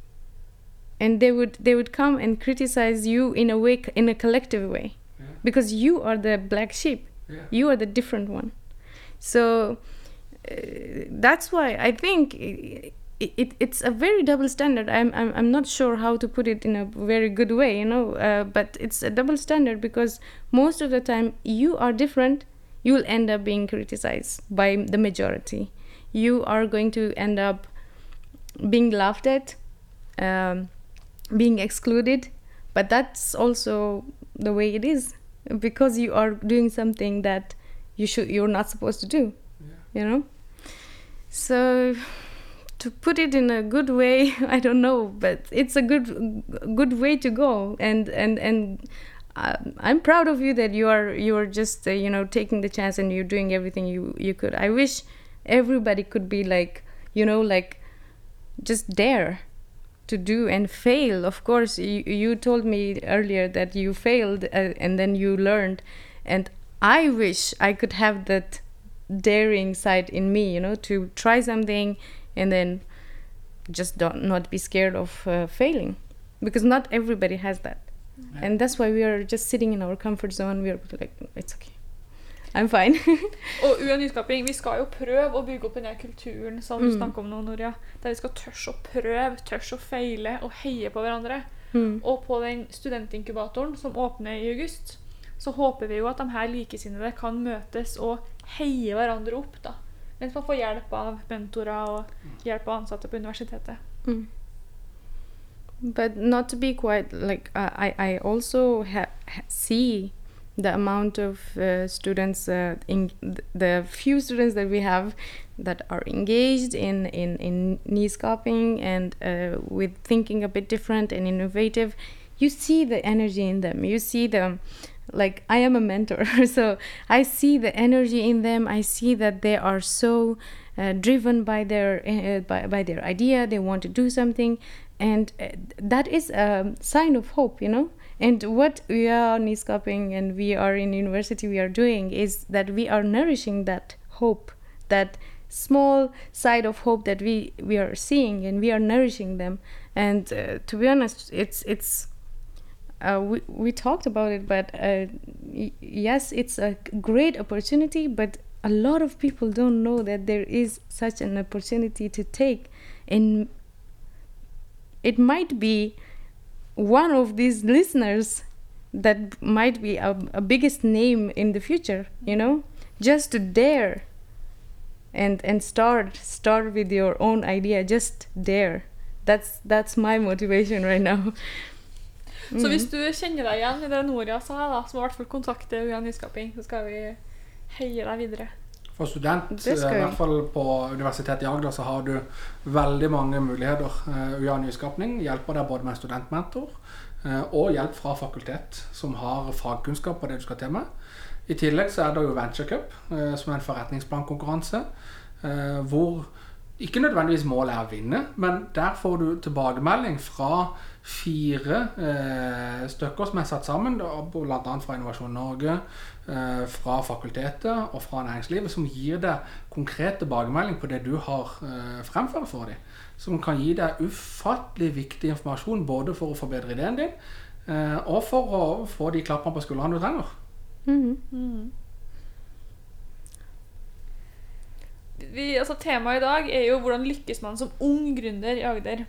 and 1.00 1.18
they 1.20 1.32
would 1.32 1.56
they 1.60 1.74
would 1.74 1.92
come 1.92 2.16
and 2.18 2.40
criticize 2.40 3.06
you 3.06 3.32
in 3.32 3.50
a 3.50 3.58
way 3.58 3.82
in 3.96 4.08
a 4.08 4.14
collective 4.14 4.70
way, 4.70 4.96
Yeah. 5.18 5.26
because 5.42 5.72
you 5.72 6.00
are 6.02 6.16
the 6.16 6.38
black 6.38 6.72
sheep. 6.72 7.06
Yeah. 7.28 7.42
You 7.50 7.68
are 7.70 7.76
the 7.76 7.86
different 7.86 8.28
one. 8.28 8.52
So 9.18 9.78
uh, 10.50 10.54
that's 11.10 11.52
why 11.52 11.74
I 11.76 11.92
think 11.92 12.34
it, 12.34 12.92
it, 13.18 13.52
it's 13.60 13.82
a 13.82 13.90
very 13.90 14.22
double 14.22 14.48
standard. 14.48 14.88
I'm, 14.88 15.12
I'm 15.14 15.32
I'm 15.34 15.50
not 15.50 15.66
sure 15.66 15.96
how 15.96 16.16
to 16.16 16.28
put 16.28 16.46
it 16.48 16.64
in 16.64 16.76
a 16.76 16.84
very 16.84 17.28
good 17.28 17.50
way, 17.52 17.78
you 17.78 17.84
know. 17.84 18.14
Uh, 18.14 18.44
but 18.44 18.76
it's 18.80 19.02
a 19.02 19.10
double 19.10 19.36
standard 19.36 19.80
because 19.80 20.20
most 20.52 20.80
of 20.80 20.90
the 20.90 21.00
time 21.00 21.34
you 21.44 21.76
are 21.76 21.92
different, 21.92 22.44
you 22.82 22.94
will 22.94 23.04
end 23.06 23.28
up 23.30 23.44
being 23.44 23.66
criticized 23.66 24.42
by 24.50 24.76
the 24.76 24.98
majority. 24.98 25.70
You 26.12 26.44
are 26.44 26.66
going 26.66 26.90
to 26.92 27.12
end 27.16 27.38
up 27.38 27.66
being 28.68 28.90
laughed 28.90 29.26
at, 29.26 29.54
um, 30.18 30.68
being 31.36 31.58
excluded. 31.58 32.28
But 32.74 32.88
that's 32.88 33.34
also 33.34 34.04
the 34.36 34.52
way 34.52 34.74
it 34.74 34.84
is 34.84 35.14
because 35.58 35.98
you 35.98 36.14
are 36.14 36.30
doing 36.30 36.68
something 36.68 37.22
that 37.22 37.54
you 37.96 38.06
should 38.06 38.30
you're 38.30 38.48
not 38.48 38.70
supposed 38.70 39.00
to 39.00 39.06
do. 39.06 39.32
You 39.92 40.04
know. 40.04 40.24
So 41.28 41.94
to 42.80 42.90
put 42.90 43.18
it 43.18 43.34
in 43.34 43.50
a 43.50 43.62
good 43.62 43.90
way 43.90 44.34
i 44.48 44.58
don't 44.58 44.80
know 44.80 45.06
but 45.06 45.46
it's 45.52 45.76
a 45.76 45.82
good 45.82 46.42
good 46.74 46.94
way 46.94 47.16
to 47.16 47.30
go 47.30 47.76
and 47.78 48.08
and 48.08 48.38
and 48.38 48.88
uh, 49.36 49.56
i'm 49.78 50.00
proud 50.00 50.26
of 50.26 50.40
you 50.40 50.52
that 50.54 50.72
you 50.72 50.88
are 50.88 51.14
you 51.14 51.36
are 51.36 51.46
just 51.46 51.86
uh, 51.86 51.90
you 51.90 52.10
know 52.10 52.24
taking 52.24 52.62
the 52.62 52.68
chance 52.68 52.98
and 52.98 53.12
you're 53.12 53.30
doing 53.36 53.54
everything 53.54 53.86
you 53.86 54.14
you 54.18 54.34
could 54.34 54.54
i 54.54 54.68
wish 54.68 55.02
everybody 55.46 56.02
could 56.02 56.28
be 56.28 56.44
like 56.44 56.84
you 57.14 57.24
know 57.26 57.40
like 57.40 57.80
just 58.62 58.90
dare 58.90 59.40
to 60.06 60.18
do 60.18 60.48
and 60.48 60.68
fail. 60.70 61.24
Of 61.24 61.44
course 61.44 61.78
you, 61.78 62.02
you 62.04 62.34
told 62.34 62.64
me 62.64 63.00
earlier 63.04 63.46
that 63.48 63.76
you 63.76 63.94
failed 63.94 64.44
uh, 64.44 64.74
and 64.76 64.98
then 64.98 65.14
you 65.14 65.36
learned. 65.36 65.82
And 66.24 66.50
i 66.82 67.10
wish 67.10 67.52
i 67.60 67.74
could 67.74 67.92
have 67.92 68.24
that 68.24 68.62
daring 69.14 69.74
side 69.74 70.08
in 70.08 70.32
me 70.32 70.54
you 70.54 70.58
know 70.58 70.74
to 70.74 71.10
try 71.14 71.38
something 71.38 71.94
and 72.34 72.50
then 72.50 72.80
just 73.70 73.98
don't 73.98 74.22
not 74.22 74.48
be 74.50 74.58
scared 74.58 74.96
of 74.96 75.26
uh, 75.26 75.46
failing. 75.46 75.96
Because 76.42 76.64
not 76.64 76.88
everybody 76.90 77.36
has 77.36 77.60
that. 77.60 77.82
And 78.40 78.58
that's 78.58 78.78
why 78.78 78.90
we 78.90 79.02
are 79.02 79.22
just 79.24 79.48
sitting 79.48 79.72
in 79.72 79.82
our 79.82 79.96
comfort 79.96 80.32
zone. 80.32 80.62
We 80.62 80.70
are 80.70 80.80
like 80.98 81.12
it's 81.36 81.54
okay 81.54 81.72
i'm 82.54 82.68
fine 82.68 82.98
Og 83.64 83.78
UiA 83.82 83.96
Nyskaping, 83.96 84.46
vi 84.46 84.52
skal 84.52 84.78
jo 84.80 84.86
prøve 84.90 85.38
å 85.38 85.42
bygge 85.46 85.66
opp 85.68 85.74
den 85.78 85.84
her 85.86 85.94
kulturen 86.00 86.62
som 86.62 86.80
du 86.82 86.88
Mm. 86.88 86.96
snakker 86.98 87.18
om 87.22 87.28
nå, 87.30 87.40
Noria. 87.46 87.72
Der 88.02 88.10
vi 88.10 88.14
skal 88.18 88.30
tørre 88.34 88.72
å 88.72 88.76
prøve, 88.92 89.36
tørre 89.46 89.76
å 89.76 89.78
feile 89.78 90.38
og 90.42 90.50
heie 90.62 90.90
på 90.90 91.00
hverandre. 91.04 91.42
mm. 91.72 92.00
Og 92.04 92.24
på 92.26 92.40
den 92.42 92.66
studentinkubatoren 92.70 93.76
som 93.76 93.92
åpner 93.96 94.32
i 94.42 94.50
august, 94.54 94.98
så 95.38 95.50
håper 95.52 95.86
vi 95.86 95.96
jo 96.00 96.06
at 96.08 96.18
de 96.18 96.28
her 96.30 96.48
likesinnede 96.48 97.12
kan 97.16 97.38
møtes 97.44 97.96
og 97.98 98.18
heie 98.58 98.94
hverandre 98.94 99.36
opp. 99.38 99.56
da. 99.62 99.74
Mens 100.20 100.34
man 100.34 100.42
får 100.44 100.56
hjelp 100.58 100.92
av 100.92 101.20
mentorer 101.30 101.88
og 101.88 102.04
hjelp 102.44 102.66
av 102.68 102.80
ansatte 102.82 103.08
på 103.08 103.16
universitetet. 103.16 103.76
Mm. 104.06 104.26
but 105.82 106.14
not 106.16 106.48
to 106.48 106.56
be 106.56 106.74
quite 106.74 107.10
like 107.12 107.50
uh, 107.56 107.70
i 107.78 107.94
i 107.98 108.18
also 108.18 108.82
ha- 108.82 109.06
see 109.48 110.12
the 110.62 110.74
amount 110.74 111.18
of 111.18 111.56
uh, 111.56 111.88
students 111.88 112.48
uh, 112.48 112.76
in 112.86 113.10
the 113.54 113.84
few 113.88 114.20
students 114.20 114.54
that 114.54 114.68
we 114.68 114.80
have 114.80 115.14
that 115.58 115.82
are 115.90 116.02
engaged 116.06 116.74
in 116.74 117.06
in 117.06 117.36
in 117.36 117.78
nyskaping 117.88 118.80
and 118.80 119.16
uh, 119.22 119.58
with 119.68 119.96
thinking 120.04 120.44
a 120.44 120.48
bit 120.48 120.68
different 120.68 121.12
and 121.12 121.26
innovative 121.26 121.94
you 122.40 122.48
see 122.48 122.84
the 122.84 123.04
energy 123.04 123.46
in 123.46 123.60
them. 123.60 123.84
You 123.84 123.98
see 123.98 124.26
them 124.26 124.60
like 125.12 125.42
i 125.48 125.56
am 125.56 125.74
a 125.74 125.80
mentor 125.80 126.24
so 126.46 126.78
i 127.08 127.20
see 127.20 127.58
the 127.58 127.74
energy 127.76 128.28
in 128.28 128.42
them. 128.42 128.66
I 128.66 128.80
see 128.80 129.14
that 129.16 129.42
they 129.42 129.56
are 129.56 129.80
so 129.80 130.38
uh, 130.78 130.92
driven 130.92 131.44
by 131.44 131.64
their 131.64 132.02
uh, 132.08 132.40
by, 132.40 132.66
by 132.66 132.82
their 132.82 133.04
idea. 133.04 133.46
They 133.46 133.58
want 133.58 133.82
to 133.82 133.88
do 133.88 134.08
something. 134.08 134.58
And 134.98 135.32
uh, 135.40 135.48
that 135.78 136.08
is 136.08 136.30
a 136.30 136.74
sign 136.80 137.16
of 137.16 137.30
hope 137.30 137.60
you 137.62 137.68
know 137.68 137.90
and 138.20 138.42
what 138.44 138.82
we 138.88 139.08
are 139.08 139.38
Nyskaping 139.38 140.12
and 140.12 140.36
we 140.36 140.54
are 140.54 140.76
in 140.76 140.92
university 140.92 141.48
we 141.48 141.58
are 141.58 141.68
doing 141.68 142.12
is 142.12 142.44
that 142.50 142.70
we 142.70 142.88
are 142.88 143.02
nourishing 143.02 143.64
that 143.64 143.96
hope 144.08 144.52
that 144.88 145.16
small 145.48 146.12
side 146.30 146.66
of 146.66 146.80
hope 146.80 147.04
that 147.04 147.22
we 147.22 147.52
we 147.62 147.78
are 147.78 147.94
seeing 147.94 148.46
and 148.46 148.60
we 148.60 148.70
are 148.70 148.78
nourishing 148.78 149.38
them. 149.38 149.58
And 149.96 150.32
uh, 150.32 150.58
to 150.66 150.76
be 150.76 150.86
honest 150.86 151.32
it's 151.32 151.62
it's 151.62 152.08
uh, 153.00 153.20
we, 153.22 153.40
we 153.48 153.72
talked 153.72 154.06
about 154.06 154.30
it 154.30 154.46
but 154.46 154.70
uh, 154.78 155.06
yes 155.80 156.32
it's 156.32 156.58
a 156.58 156.76
great 157.00 157.40
opportunity 157.40 158.06
but 158.06 158.36
a 158.62 158.68
lot 158.68 159.00
of 159.02 159.18
people 159.18 159.50
don't 159.50 159.82
know 159.82 160.02
that 160.02 160.26
there 160.26 160.42
is 160.42 160.80
such 160.88 161.20
an 161.20 161.38
opportunity 161.38 162.08
to 162.08 162.24
take. 162.24 162.70
And 163.08 163.48
it 165.02 165.18
might 165.18 165.58
be 165.58 165.96
one 166.80 167.12
of 167.12 167.36
these 167.36 167.64
listeners 167.64 168.42
that 168.92 169.40
might 169.40 169.80
be 169.82 169.96
a, 169.96 170.16
a 170.32 170.40
biggest 170.40 170.82
name 170.82 171.30
in 171.36 171.52
the 171.52 171.60
future 171.60 172.06
you 172.24 172.36
know? 172.36 172.62
Just 173.00 173.30
to 173.32 173.38
dare 173.38 174.02
and 175.12 175.40
and 175.44 175.62
start 175.62 176.16
start 176.16 176.72
with 176.74 176.92
your 176.92 177.20
own 177.20 177.44
idea 177.44 177.84
just 177.84 178.28
dare. 178.40 178.84
That's 179.24 179.60
that's 179.64 179.96
my 179.96 180.18
motivation 180.18 180.84
right 180.84 181.02
now. 181.02 181.32
Så 182.50 182.68
hvis 182.68 182.82
mm. 182.82 182.90
du 182.90 183.12
kjenner 183.14 183.46
deg 183.46 183.60
igjen 183.60 183.84
i 183.86 183.88
det 183.92 183.98
Noria 184.08 184.40
sa, 184.42 184.56
da, 184.72 184.80
du 184.90 184.96
i 184.96 185.00
hvert 185.00 185.14
fall 185.14 185.26
kontakte 185.30 185.84
UiA 185.84 186.00
Nyskaping, 186.02 186.48
så 186.56 186.64
skal 186.66 186.88
vi 186.88 186.96
heie 187.76 188.06
deg 188.06 188.18
videre. 188.18 188.48
For 189.00 189.08
student, 189.08 189.54
i 189.64 189.74
hvert 189.80 190.12
fall 190.18 190.42
på 190.52 190.62
Universitetet 190.92 191.46
i 191.46 191.48
Agder, 191.48 191.72
så 191.72 191.86
har 191.86 192.02
du 192.04 192.18
veldig 192.68 193.08
mange 193.08 193.38
muligheter. 193.40 193.94
Eh, 194.12 194.34
UiA 194.42 194.58
Nyskapning 194.60 195.14
hjelper 195.24 195.56
deg 195.56 195.70
både 195.70 195.86
med 195.86 195.94
en 195.94 196.00
studentmentor 196.02 196.74
eh, 197.24 197.46
og 197.56 197.72
hjelp 197.72 197.96
fra 197.96 198.12
fakultet 198.20 198.82
som 198.92 199.16
har 199.22 199.48
fagkunnskap 199.56 200.20
på 200.20 200.28
det 200.28 200.42
du 200.42 200.44
skal 200.44 200.60
til 200.60 200.74
med. 200.76 200.92
I 201.48 201.56
tillegg 201.56 201.88
så 201.88 202.10
er 202.10 202.12
det 202.18 202.26
jo 202.26 202.36
Venture 202.36 202.68
Cup, 202.68 202.92
eh, 203.08 203.32
som 203.40 203.54
er 203.54 203.56
en 203.56 203.66
forretningsplankonkurranse, 203.70 204.84
eh, 205.48 205.80
hvor 205.88 206.26
ikke 206.80 207.00
nødvendigvis 207.00 207.44
målet 207.44 207.74
er 207.74 207.82
å 207.84 207.90
vinne, 207.90 208.18
men 208.40 208.62
der 208.74 208.94
får 208.96 209.16
du 209.20 209.26
tilbakemelding 209.44 210.16
fra 210.20 210.70
fire 211.04 211.80
eh, 212.00 212.86
stykker 212.88 213.28
som 213.28 213.40
er 213.40 213.48
satt 213.48 213.68
sammen, 213.68 213.98
bl.a. 213.98 214.76
fra 214.80 214.96
Innovasjon 214.96 215.34
Norge, 215.36 215.74
eh, 215.76 216.19
fra 216.70 217.00
fakultetet 217.02 217.90
og 217.90 218.02
fra 218.04 218.22
næringslivet, 218.22 218.70
som 218.70 218.84
gir 218.86 219.18
deg 219.18 219.46
konkret 219.72 220.20
tilbakemelding 220.20 220.76
på 220.80 220.86
det 220.90 221.00
du 221.04 221.16
har 221.16 221.56
eh, 221.66 222.04
fremført 222.06 222.48
for 222.48 222.70
dem. 222.70 222.78
Som 223.18 223.40
kan 223.42 223.58
gi 223.58 223.72
deg 223.78 223.98
ufattelig 224.04 224.92
viktig 224.96 225.32
informasjon 225.34 225.86
både 225.88 226.14
for 226.14 226.32
å 226.32 226.38
forbedre 226.38 226.76
ideen 226.76 227.00
din, 227.00 227.16
eh, 227.66 227.98
og 228.06 228.22
for 228.28 228.56
å 228.56 228.64
få 228.90 229.10
de 229.14 229.24
klappene 229.26 229.56
på 229.56 229.64
skuldrene 229.66 229.98
du 229.98 230.00
trenger. 230.00 230.32
Mm 230.86 231.16
-hmm. 231.32 231.70
Vi, 235.34 235.56
altså, 235.58 235.74
temaet 235.74 236.16
i 236.16 236.24
dag 236.24 236.50
er 236.50 236.66
jo 236.66 236.78
hvordan 236.80 237.04
lykkes 237.04 237.42
man 237.42 237.56
som 237.56 237.70
ung 237.80 238.16
gründer 238.16 238.56
i 238.56 238.64
Agder. 238.64 239.04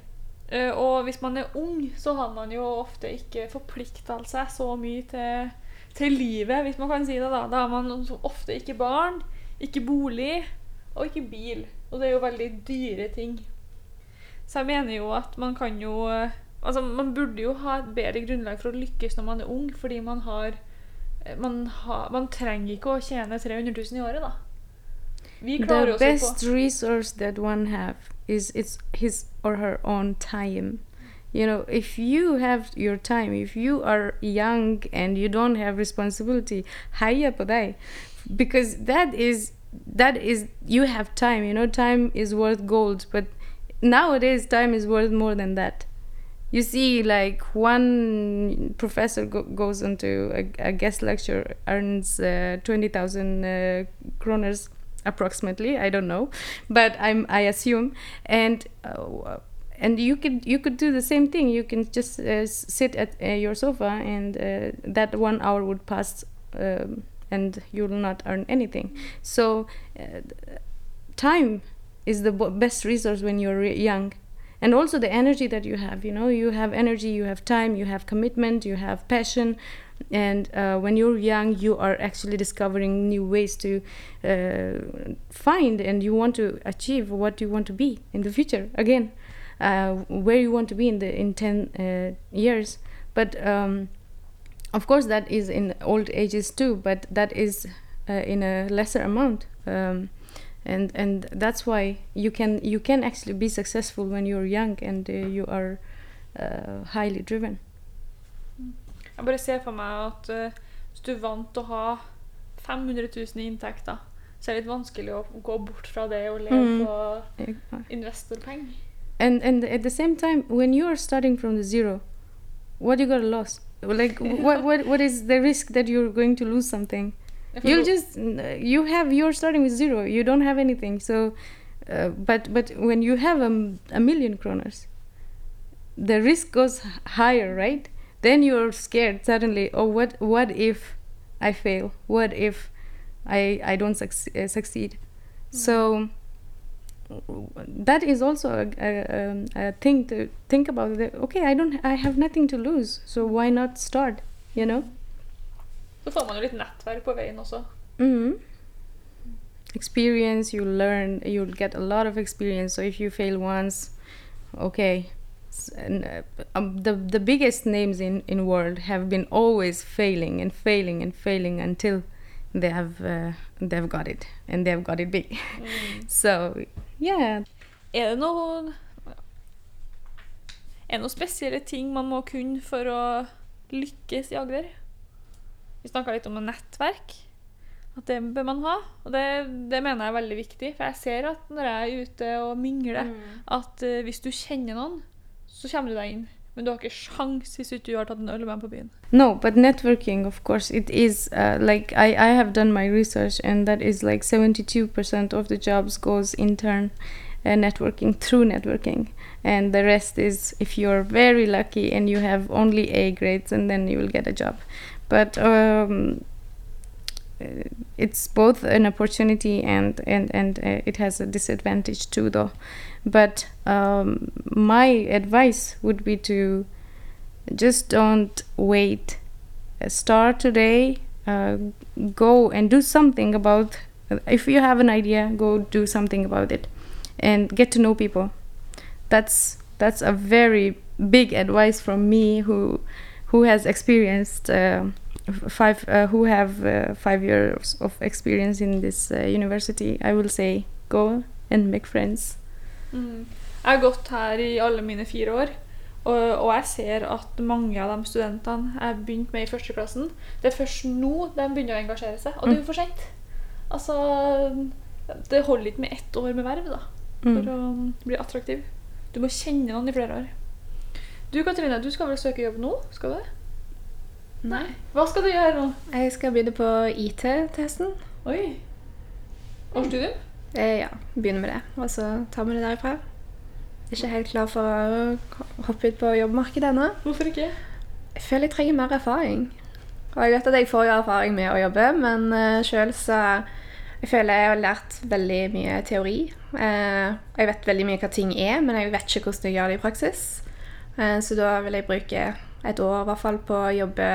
Eh, 0.52 0.72
og 0.76 1.04
hvis 1.04 1.22
man 1.22 1.38
er 1.38 1.56
ung, 1.56 1.94
så 1.98 2.14
har 2.14 2.34
man 2.34 2.52
jo 2.52 2.64
ofte 2.64 3.12
ikke 3.16 3.48
forplikta 3.52 4.20
seg 4.28 4.52
så 4.52 4.76
mye 4.76 5.06
til, 5.08 5.52
til 5.96 6.12
livet, 6.12 6.64
hvis 6.64 6.78
man 6.80 6.90
kan 6.90 7.06
si 7.06 7.18
det. 7.20 7.30
Da 7.32 7.48
Da 7.52 7.66
har 7.66 7.68
man 7.68 8.08
ofte 8.24 8.56
ikke 8.56 8.74
barn, 8.74 9.22
ikke 9.60 9.82
bolig 9.86 10.44
og 10.96 11.06
ikke 11.06 11.22
bil. 11.30 11.66
Og 11.92 12.00
det 12.00 12.08
er 12.08 12.12
jo 12.12 12.26
veldig 12.26 12.52
dyre 12.68 13.08
ting. 13.16 13.40
Så 14.48 14.60
jeg 14.60 14.66
mener 14.66 14.96
jo 14.96 15.12
at 15.16 15.38
man 15.38 15.56
kan 15.56 15.80
jo 15.80 16.08
Altså, 16.64 16.82
man 16.82 17.14
burde 17.14 17.42
jo 17.42 17.54
ha 17.54 17.80
et 17.80 17.96
bedre 17.96 18.22
grunnlag 18.22 18.60
for 18.62 18.70
å 18.70 18.78
lykkes 18.78 19.16
når 19.18 19.24
man 19.24 19.40
er 19.42 19.50
ung, 19.50 19.72
fordi 19.78 20.00
man 20.00 20.20
har 20.22 20.52
Man, 21.38 21.68
har, 21.68 22.10
man 22.12 22.28
trenger 22.28 22.74
ikke 22.74 22.90
å 22.90 23.02
tjene 23.02 23.38
300 23.40 23.74
000 23.78 23.98
i 23.98 24.02
året, 24.02 24.22
da. 24.22 24.32
Vi 25.42 25.58
klarer 25.58 25.86
The 25.86 25.94
oss 25.94 26.00
på 26.00 26.06
best 26.06 26.44
resource 26.44 27.12
that 27.18 27.40
one 27.40 27.68
have 27.70 27.96
is 28.28 28.52
it's 28.56 28.78
his 28.94 29.26
or 29.44 29.56
her 29.56 29.80
own 29.84 30.16
time. 30.16 30.80
You 31.34 31.46
know, 31.48 31.66
if 31.70 31.98
you 31.98 32.36
have 32.36 32.72
your 32.76 32.98
time, 32.98 33.34
if 33.34 33.56
you 33.56 33.82
are 33.84 34.16
young 34.22 34.84
and 34.92 35.18
you 35.18 35.30
don't 35.30 35.56
have 35.56 35.78
responsibility, 35.78 36.66
på 37.00 37.46
deg. 37.48 37.76
Because 38.36 38.78
that 38.86 39.14
is 39.14 39.54
that 39.88 40.18
is 40.18 40.48
you 40.66 40.84
have 40.84 41.16
time. 41.16 41.44
You 41.44 41.54
know, 41.54 41.68
time 41.68 42.12
is 42.14 42.36
worth 42.36 42.66
gold, 42.66 43.06
but 43.12 43.26
nowadays 43.82 44.46
time 44.46 44.74
is 44.74 44.86
worth 44.86 45.12
more 45.12 45.34
than 45.36 45.56
that. 45.56 45.86
You 46.52 46.62
see, 46.64 47.02
like 47.02 47.42
one 47.56 48.76
professor 48.78 49.26
go- 49.26 49.44
goes 49.44 49.82
into 49.82 50.32
a, 50.34 50.68
a 50.68 50.72
guest 50.74 51.02
lecture, 51.02 51.56
earns 51.68 52.20
uh, 52.20 52.58
twenty 52.66 52.90
thousand 52.90 53.46
uh, 53.46 53.86
kroners 54.20 54.68
approximately. 55.06 55.78
I 55.78 55.90
don't 55.90 56.08
know, 56.10 56.30
but 56.70 56.98
I'm 57.00 57.26
I 57.30 57.42
assume, 57.42 57.94
and 58.26 58.68
uh, 58.84 59.38
and 59.82 60.00
you 60.00 60.16
could 60.16 60.46
you 60.46 60.60
could 60.60 60.78
do 60.78 60.92
the 60.92 61.02
same 61.02 61.28
thing. 61.28 61.50
You 61.50 61.64
can 61.64 61.92
just 61.92 62.20
uh, 62.20 62.46
sit 62.46 62.96
at 62.96 63.16
uh, 63.22 63.26
your 63.26 63.56
sofa, 63.56 63.90
and 64.16 64.38
uh, 64.38 64.72
that 64.84 65.16
one 65.16 65.42
hour 65.42 65.64
would 65.66 65.86
pass, 65.86 66.24
um, 66.58 67.04
and 67.32 67.62
you 67.74 67.88
will 67.88 67.98
not 67.98 68.24
earn 68.26 68.46
anything. 68.48 68.96
So, 69.24 69.68
uh, 70.00 70.22
time 71.18 71.62
is 72.06 72.22
the 72.22 72.32
best 72.32 72.86
resource 72.86 73.22
when 73.22 73.40
you're 73.40 73.60
re- 73.60 73.78
young 73.78 74.14
and 74.62 74.76
also 74.76 75.00
the 75.00 75.12
energy 75.12 75.48
that 75.48 75.66
you 75.66 75.76
have 75.78 76.06
you 76.06 76.12
know 76.12 76.28
you 76.28 76.52
have 76.52 76.72
energy 76.74 77.10
you 77.10 77.24
have 77.24 77.44
time 77.44 77.76
you 77.76 77.86
have 77.86 78.06
commitment 78.06 78.66
you 78.66 78.76
have 78.76 79.08
passion 79.08 79.58
and 80.12 80.50
uh, 80.56 80.78
when 80.78 80.98
you're 80.98 81.18
young 81.18 81.56
you 81.58 81.78
are 81.78 81.96
actually 82.00 82.38
discovering 82.38 83.10
new 83.10 83.24
ways 83.24 83.56
to 83.56 83.82
uh, 84.24 85.14
find 85.30 85.82
and 85.82 86.04
you 86.04 86.14
want 86.14 86.36
to 86.36 86.60
achieve 86.66 87.10
what 87.10 87.42
you 87.42 87.50
want 87.50 87.68
to 87.68 87.74
be 87.74 88.00
in 88.14 88.22
the 88.22 88.32
future 88.32 88.70
again 88.76 89.12
uh, 89.60 89.94
where 90.08 90.38
you 90.38 90.52
want 90.52 90.68
to 90.70 90.76
be 90.76 90.88
in 90.88 91.00
the 91.00 91.20
in 91.20 91.34
10 91.34 91.70
uh, 91.80 92.16
years 92.32 92.78
but 93.14 93.36
um, 93.46 93.90
of 94.74 94.88
course 94.88 95.08
that 95.08 95.30
is 95.32 95.50
in 95.50 95.74
old 95.82 96.10
ages 96.14 96.52
too 96.52 96.76
but 96.76 97.06
that 97.16 97.32
is 97.36 97.68
uh, 98.10 98.14
in 98.26 98.44
a 98.44 98.68
lesser 98.70 99.02
amount 99.04 99.48
um, 99.68 100.10
and 100.66 100.92
and 100.96 101.24
that's 101.32 101.66
why 101.66 101.98
you 102.14 102.32
can 102.32 102.60
you 102.64 102.80
can 102.80 103.04
actually 103.04 103.34
be 103.34 103.50
successful 103.50 104.06
when 104.06 104.26
you're 104.26 104.46
young 104.46 104.78
and 104.82 105.10
uh, 105.10 105.14
you 105.14 105.46
are 105.48 105.78
uh, 106.40 106.84
highly 106.94 107.22
driven 107.22 107.60
Jeg 109.18 109.26
bare 109.26 109.38
ser 109.38 109.60
for 109.64 109.72
meg 109.72 110.06
at 110.06 110.30
eh, 110.30 110.52
hvis 110.92 111.02
du 111.06 111.12
er 111.12 111.20
vant 111.22 111.48
til 111.54 111.62
å 111.62 111.66
ha 111.70 111.96
500 112.58 113.08
000 113.16 113.42
i 113.44 113.46
inntekt, 113.48 113.86
da, 113.86 113.96
så 114.40 114.52
er 114.52 114.56
det 114.56 114.64
litt 114.64 114.72
vanskelig 114.72 115.14
å 115.14 115.20
gå 115.44 115.58
bort 115.68 115.88
fra 115.88 116.08
det 116.10 116.24
og 116.32 116.40
leve 116.42 117.22
Mm. 117.38 117.84
investorpenger. 117.90 118.66
And 119.26 119.44
and 119.50 119.64
at 119.64 119.84
the 119.88 119.90
same 119.90 120.16
time 120.16 120.44
when 120.60 120.74
you 120.74 120.86
are 120.92 120.96
starting 121.08 121.38
from 121.42 121.56
the 121.58 121.64
zero 121.64 122.02
what 122.80 123.00
you 123.00 123.06
got 123.06 123.20
to 123.20 123.30
lose 123.34 123.60
like 123.84 124.20
what, 124.48 124.64
what 124.64 124.86
what 124.86 125.02
is 125.02 125.26
the 125.28 125.40
risk 125.42 125.68
that 125.70 125.88
you're 125.88 126.10
going 126.10 126.36
to 126.38 126.46
lose 126.46 126.70
something? 126.70 127.14
You'll 127.64 127.84
just 127.84 128.18
you 128.18 128.86
have 128.86 129.12
you're 129.12 129.34
starting 129.34 129.64
with 129.64 129.74
zero. 129.74 130.04
You 130.04 130.24
don't 130.24 130.42
have 130.42 130.58
anything. 130.58 131.00
So 131.00 131.34
uh, 131.90 132.10
but 132.10 132.54
but 132.54 132.72
when 132.78 133.02
you 133.02 133.16
have 133.18 133.42
a, 133.42 133.74
a 133.92 134.00
million 134.00 134.38
kroners 134.38 134.86
the 135.98 136.22
risk 136.22 136.52
goes 136.52 136.82
higher 137.06 137.54
right? 137.56 137.90
Then 138.22 138.44
you're 138.44 138.72
scared 138.72 139.26
suddenly 139.26 139.70
oh 139.74 139.86
what 139.86 140.16
what 140.20 140.52
if 140.52 140.96
i 141.40 141.52
fail? 141.52 141.94
What 142.08 142.34
if 142.34 142.72
i 143.26 143.60
i 143.64 143.76
don't 143.76 143.96
suc- 143.96 144.36
uh, 144.36 144.48
succeed? 144.48 144.98
So 145.50 146.10
that 147.86 148.04
is 148.04 148.22
also 148.22 148.50
a, 148.50 148.68
a, 148.80 149.30
um, 149.32 149.46
a 149.56 149.72
thing 149.72 150.06
to 150.08 150.30
think 150.50 150.70
about 150.70 150.98
that, 150.98 151.16
okay 151.16 151.46
i 151.46 151.54
don't 151.54 151.80
i 151.84 151.96
have 151.96 152.18
nothing 152.18 152.48
to 152.48 152.58
lose 152.58 153.02
so 153.06 153.26
why 153.26 153.50
not 153.50 153.78
start 153.78 154.22
you 154.56 154.66
know 154.66 154.84
Så 156.04 156.12
får 156.12 156.26
man 156.28 156.36
jo 156.36 156.42
litt 156.42 156.54
nettverk 156.58 157.04
på 157.06 157.14
veien 157.14 157.40
også. 157.40 157.64
hmm 157.98 158.32
Experience, 159.76 160.58
you 160.58 160.66
learn, 160.66 161.22
you'll 161.26 161.54
get 161.58 161.76
a 161.76 161.80
lot 161.80 162.08
of 162.08 162.18
experience. 162.18 162.74
So 162.76 162.82
if 162.82 163.00
you 163.00 163.10
fail 163.10 163.38
once, 163.38 163.92
okay. 164.58 165.06
And, 165.78 166.04
uh, 166.06 166.44
um, 166.56 166.84
the 166.84 166.94
the 166.94 167.20
biggest 167.20 167.66
names 167.66 168.02
in 168.02 168.24
in 168.28 168.46
world 168.46 168.80
have 168.80 169.10
been 169.10 169.28
always 169.32 169.84
failing 169.84 170.42
and 170.42 170.54
failing 170.54 171.04
and 171.04 171.16
failing 171.16 171.62
until 171.62 172.02
they 172.54 172.70
have 172.70 172.90
uh, 173.02 173.32
they've 173.62 173.88
got 173.88 174.08
it 174.08 174.28
and 174.48 174.66
they've 174.66 174.84
got 174.84 175.00
it 175.00 175.12
big. 175.12 175.38
so 176.08 176.56
yeah, 177.02 177.44
Er 177.94 178.14
det 178.14 178.22
noe 178.22 178.72
Er 180.88 180.98
det 180.98 181.02
noen 181.02 181.14
spesielle 181.14 181.62
ting 181.66 181.92
man 181.96 182.10
må 182.12 182.22
kunne 182.28 182.62
for 182.64 182.88
å 182.92 183.02
lykkes 183.72 184.32
i 184.34 184.40
Agder? 184.40 184.68
Vi 185.82 185.90
snakka 185.90 186.14
litt 186.14 186.28
om 186.30 186.38
et 186.42 186.50
nettverk. 186.50 187.14
At 187.98 188.08
det 188.08 188.20
bør 188.36 188.46
man 188.48 188.60
ha. 188.66 188.76
Og 189.06 189.14
det, 189.16 189.24
det 189.72 189.80
mener 189.84 190.06
jeg 190.06 190.12
er 190.12 190.18
veldig 190.20 190.38
viktig. 190.38 190.74
For 190.78 190.88
jeg 190.88 191.00
ser 191.00 191.30
at 191.32 191.50
når 191.52 191.70
jeg 191.70 191.80
er 191.80 192.04
ute 192.04 192.30
og 192.44 192.52
mingler, 192.60 193.10
at 193.52 193.86
uh, 193.88 194.02
hvis 194.06 194.22
du 194.24 194.30
kjenner 194.36 194.78
noen, 194.78 195.00
så 195.48 195.72
kommer 195.72 195.92
du 195.92 195.98
deg 196.00 196.14
inn. 196.16 196.28
Men 196.56 196.66
du 196.66 196.72
har 196.72 196.80
ikke 196.80 196.90
sjans 196.96 197.56
hvis 197.56 197.74
du 197.86 197.94
har 197.96 198.04
tatt 198.04 198.20
en 198.20 198.30
øl 198.30 198.40
med 198.46 198.52
dem 198.52 198.60
på 198.60 198.68
byen. 198.68 198.90
No, 199.12 199.34
but 199.34 199.56
networking, 199.56 200.26
of 200.28 200.44
course, 200.44 200.72
it 200.72 200.90
is 200.90 201.30
uh, 201.32 201.58
like 201.60 201.94
I, 201.96 202.12
I 202.12 202.36
have 202.36 202.52
done 202.54 202.74
my 202.74 202.90
research, 202.90 203.40
and 203.44 203.66
that 203.68 203.82
is 203.82 204.04
like 204.04 204.24
72% 204.24 205.34
of 205.34 205.48
the 205.48 205.58
jobs 205.58 205.98
goes 205.98 206.34
intern 206.34 206.92
uh, 207.46 207.56
networking 207.56 208.20
through 208.20 208.46
networking, 208.46 209.08
and 209.44 209.74
the 209.74 209.84
rest 209.84 210.20
is 210.20 210.56
if 210.60 210.78
you're 210.78 211.04
very 211.04 211.46
lucky 211.46 211.92
and 211.94 212.10
you 212.10 212.20
have 212.20 212.52
only 212.52 212.92
A 212.92 213.12
grades, 213.12 213.52
and 213.52 213.70
then 213.70 213.88
you 213.88 213.98
will 213.98 214.12
get 214.12 214.28
a 214.28 214.34
job. 214.34 214.58
But 215.08 215.38
um, 215.38 216.26
it's 217.98 218.28
both 218.28 218.64
an 218.64 218.86
opportunity 218.86 219.64
and 219.64 220.02
and 220.08 220.30
and 220.34 220.60
uh, 220.60 220.82
it 220.86 220.98
has 220.98 221.22
a 221.22 221.26
disadvantage 221.26 222.10
too, 222.10 222.30
though. 222.30 222.52
But 223.06 223.48
um, 223.66 224.32
my 224.56 224.86
advice 224.86 225.76
would 225.82 226.04
be 226.04 226.18
to 226.18 226.66
just 227.56 227.90
don't 227.90 228.44
wait 228.58 229.18
Uh, 229.82 229.90
start 229.90 230.40
today 230.40 230.98
uh, 231.26 231.58
go 232.16 232.52
and 232.52 232.70
do 232.70 232.82
something 232.82 233.36
about 233.36 233.80
if 234.28 234.48
you 234.48 234.62
have 234.62 234.80
an 234.80 234.90
idea 234.90 235.32
go 235.36 235.66
do 235.72 235.88
something 235.88 236.26
about 236.26 236.52
it 236.52 236.68
and 237.20 237.50
get 237.56 237.72
to 237.72 237.80
know 237.80 237.96
people 237.96 238.30
that's 239.10 239.58
that's 239.80 240.04
a 240.04 240.12
very 240.12 240.78
big 241.10 241.34
advice 241.34 241.82
from 241.82 242.10
me 242.10 242.44
who 242.46 242.80
who 243.32 243.44
has 243.44 243.66
experienced 243.66 244.50
uh, 244.50 244.84
five 245.32 245.86
uh, 245.88 246.08
who 246.08 246.26
have 246.26 246.66
uh, 246.66 246.94
five 246.96 247.24
years 247.24 247.78
of 247.82 247.94
experience 248.02 248.62
in 248.62 248.82
this 248.82 249.12
uh, 249.12 249.26
university 249.26 249.98
i 250.02 250.14
will 250.14 250.30
say 250.30 250.66
go 250.90 251.24
and 251.50 251.72
make 251.72 251.88
friends 251.88 252.38
Mm. 252.92 253.28
Jeg 253.64 253.72
har 253.72 253.82
gått 253.82 254.10
her 254.10 254.42
i 254.42 254.58
alle 254.58 254.82
mine 254.82 255.06
fire 255.06 255.34
år, 255.34 255.52
og, 256.04 256.18
og 256.18 256.54
jeg 256.56 256.66
ser 256.66 257.06
at 257.08 257.40
mange 257.40 257.82
av 257.82 257.92
de 257.94 258.10
studentene 258.10 258.74
jeg 258.80 258.98
begynte 259.06 259.36
med 259.36 259.46
i 259.46 259.50
førsteklassen, 259.52 260.10
det 260.42 260.52
er 260.52 260.58
først 260.58 260.88
nå 260.90 261.30
de 261.38 261.48
begynner 261.54 261.78
å 261.78 261.82
engasjere 261.84 262.20
seg. 262.20 262.38
Og 262.40 262.50
det 262.50 262.56
er 262.56 262.62
jo 262.62 262.68
for 262.68 262.80
sent. 262.80 263.06
Altså, 263.72 263.96
det 265.32 265.44
holder 265.48 265.72
ikke 265.72 265.86
med 265.86 265.94
ett 265.96 266.18
år 266.18 266.34
med 266.34 266.48
verv, 266.48 266.72
da. 266.74 266.82
for 267.22 267.52
å 267.54 267.60
bli 268.04 268.18
attraktiv. 268.20 268.66
Du 269.14 269.22
må 269.22 269.30
kjenne 269.32 269.72
noen 269.72 269.92
i 269.92 269.96
flere 269.96 270.24
år. 270.24 270.32
Du 271.32 271.44
Katrine, 271.48 271.80
du 271.84 271.92
skal 271.94 272.10
vel 272.10 272.20
søke 272.20 272.44
jobb 272.44 272.58
nå? 272.60 272.74
Skal 272.92 273.16
du? 273.16 273.30
Nei. 274.42 274.66
Hva 274.96 275.06
skal 275.06 275.26
du 275.26 275.30
gjøre 275.30 275.54
nå? 275.54 275.68
Jeg 275.94 276.12
skal 276.16 276.34
begynne 276.34 276.54
på 276.58 276.68
IT-testen. 276.90 277.92
Oi. 278.26 278.58
Årsstudium? 279.78 280.16
Eh, 280.58 280.80
ja, 280.82 280.88
begynne 281.14 281.44
med 281.44 281.52
det. 281.54 281.62
Og 281.78 281.90
så 281.94 282.08
tar 282.34 282.48
vi 282.50 282.56
det 282.58 282.64
derifra. 282.66 282.96
Ikke 283.92 284.10
helt 284.10 284.32
klar 284.32 284.50
for 284.50 284.66
å 284.66 285.64
hoppe 285.68 285.92
ut 285.92 286.00
på 286.02 286.16
jobbmarkedet 286.18 286.72
ennå. 286.72 286.90
Hvorfor 287.04 287.30
ikke? 287.30 287.52
Jeg 288.16 288.24
føler 288.26 288.48
jeg 288.48 288.56
trenger 288.56 288.78
mer 288.80 288.98
erfaring. 288.98 289.46
Og 290.16 290.24
jeg 290.26 290.34
vet 290.34 290.48
at 290.50 290.58
jeg 290.58 290.70
får 290.74 290.88
jo 290.90 290.98
erfaring 290.98 291.36
med 291.38 291.52
å 291.52 291.60
jobbe, 291.62 291.88
men 292.02 292.28
uh, 292.34 292.62
sjøl 292.68 292.92
så 292.96 293.20
Jeg 294.02 294.10
føler 294.10 294.34
jeg 294.34 294.50
har 294.50 294.62
lært 294.64 294.96
veldig 295.06 295.42
mye 295.54 295.74
teori. 295.86 296.16
Eh, 296.58 297.10
jeg 297.38 297.48
vet 297.52 297.68
veldig 297.70 297.84
mye 297.86 298.00
hva 298.02 298.08
ting 298.10 298.32
er, 298.34 298.56
men 298.66 298.80
jeg 298.80 298.90
vet 298.96 299.04
ikke 299.06 299.28
hvordan 299.28 299.46
jeg 299.46 299.54
gjør 299.54 299.68
det 299.70 299.76
i 299.78 299.82
praksis. 299.84 300.24
Eh, 300.98 301.20
så 301.22 301.38
da 301.38 301.52
vil 301.62 301.78
jeg 301.78 301.86
bruke 301.86 302.24
et 302.68 302.80
år 302.80 303.02
i 303.02 303.10
hvert 303.10 303.22
fall 303.22 303.38
på 303.48 303.58
å 303.58 303.74
jobbe 303.76 304.10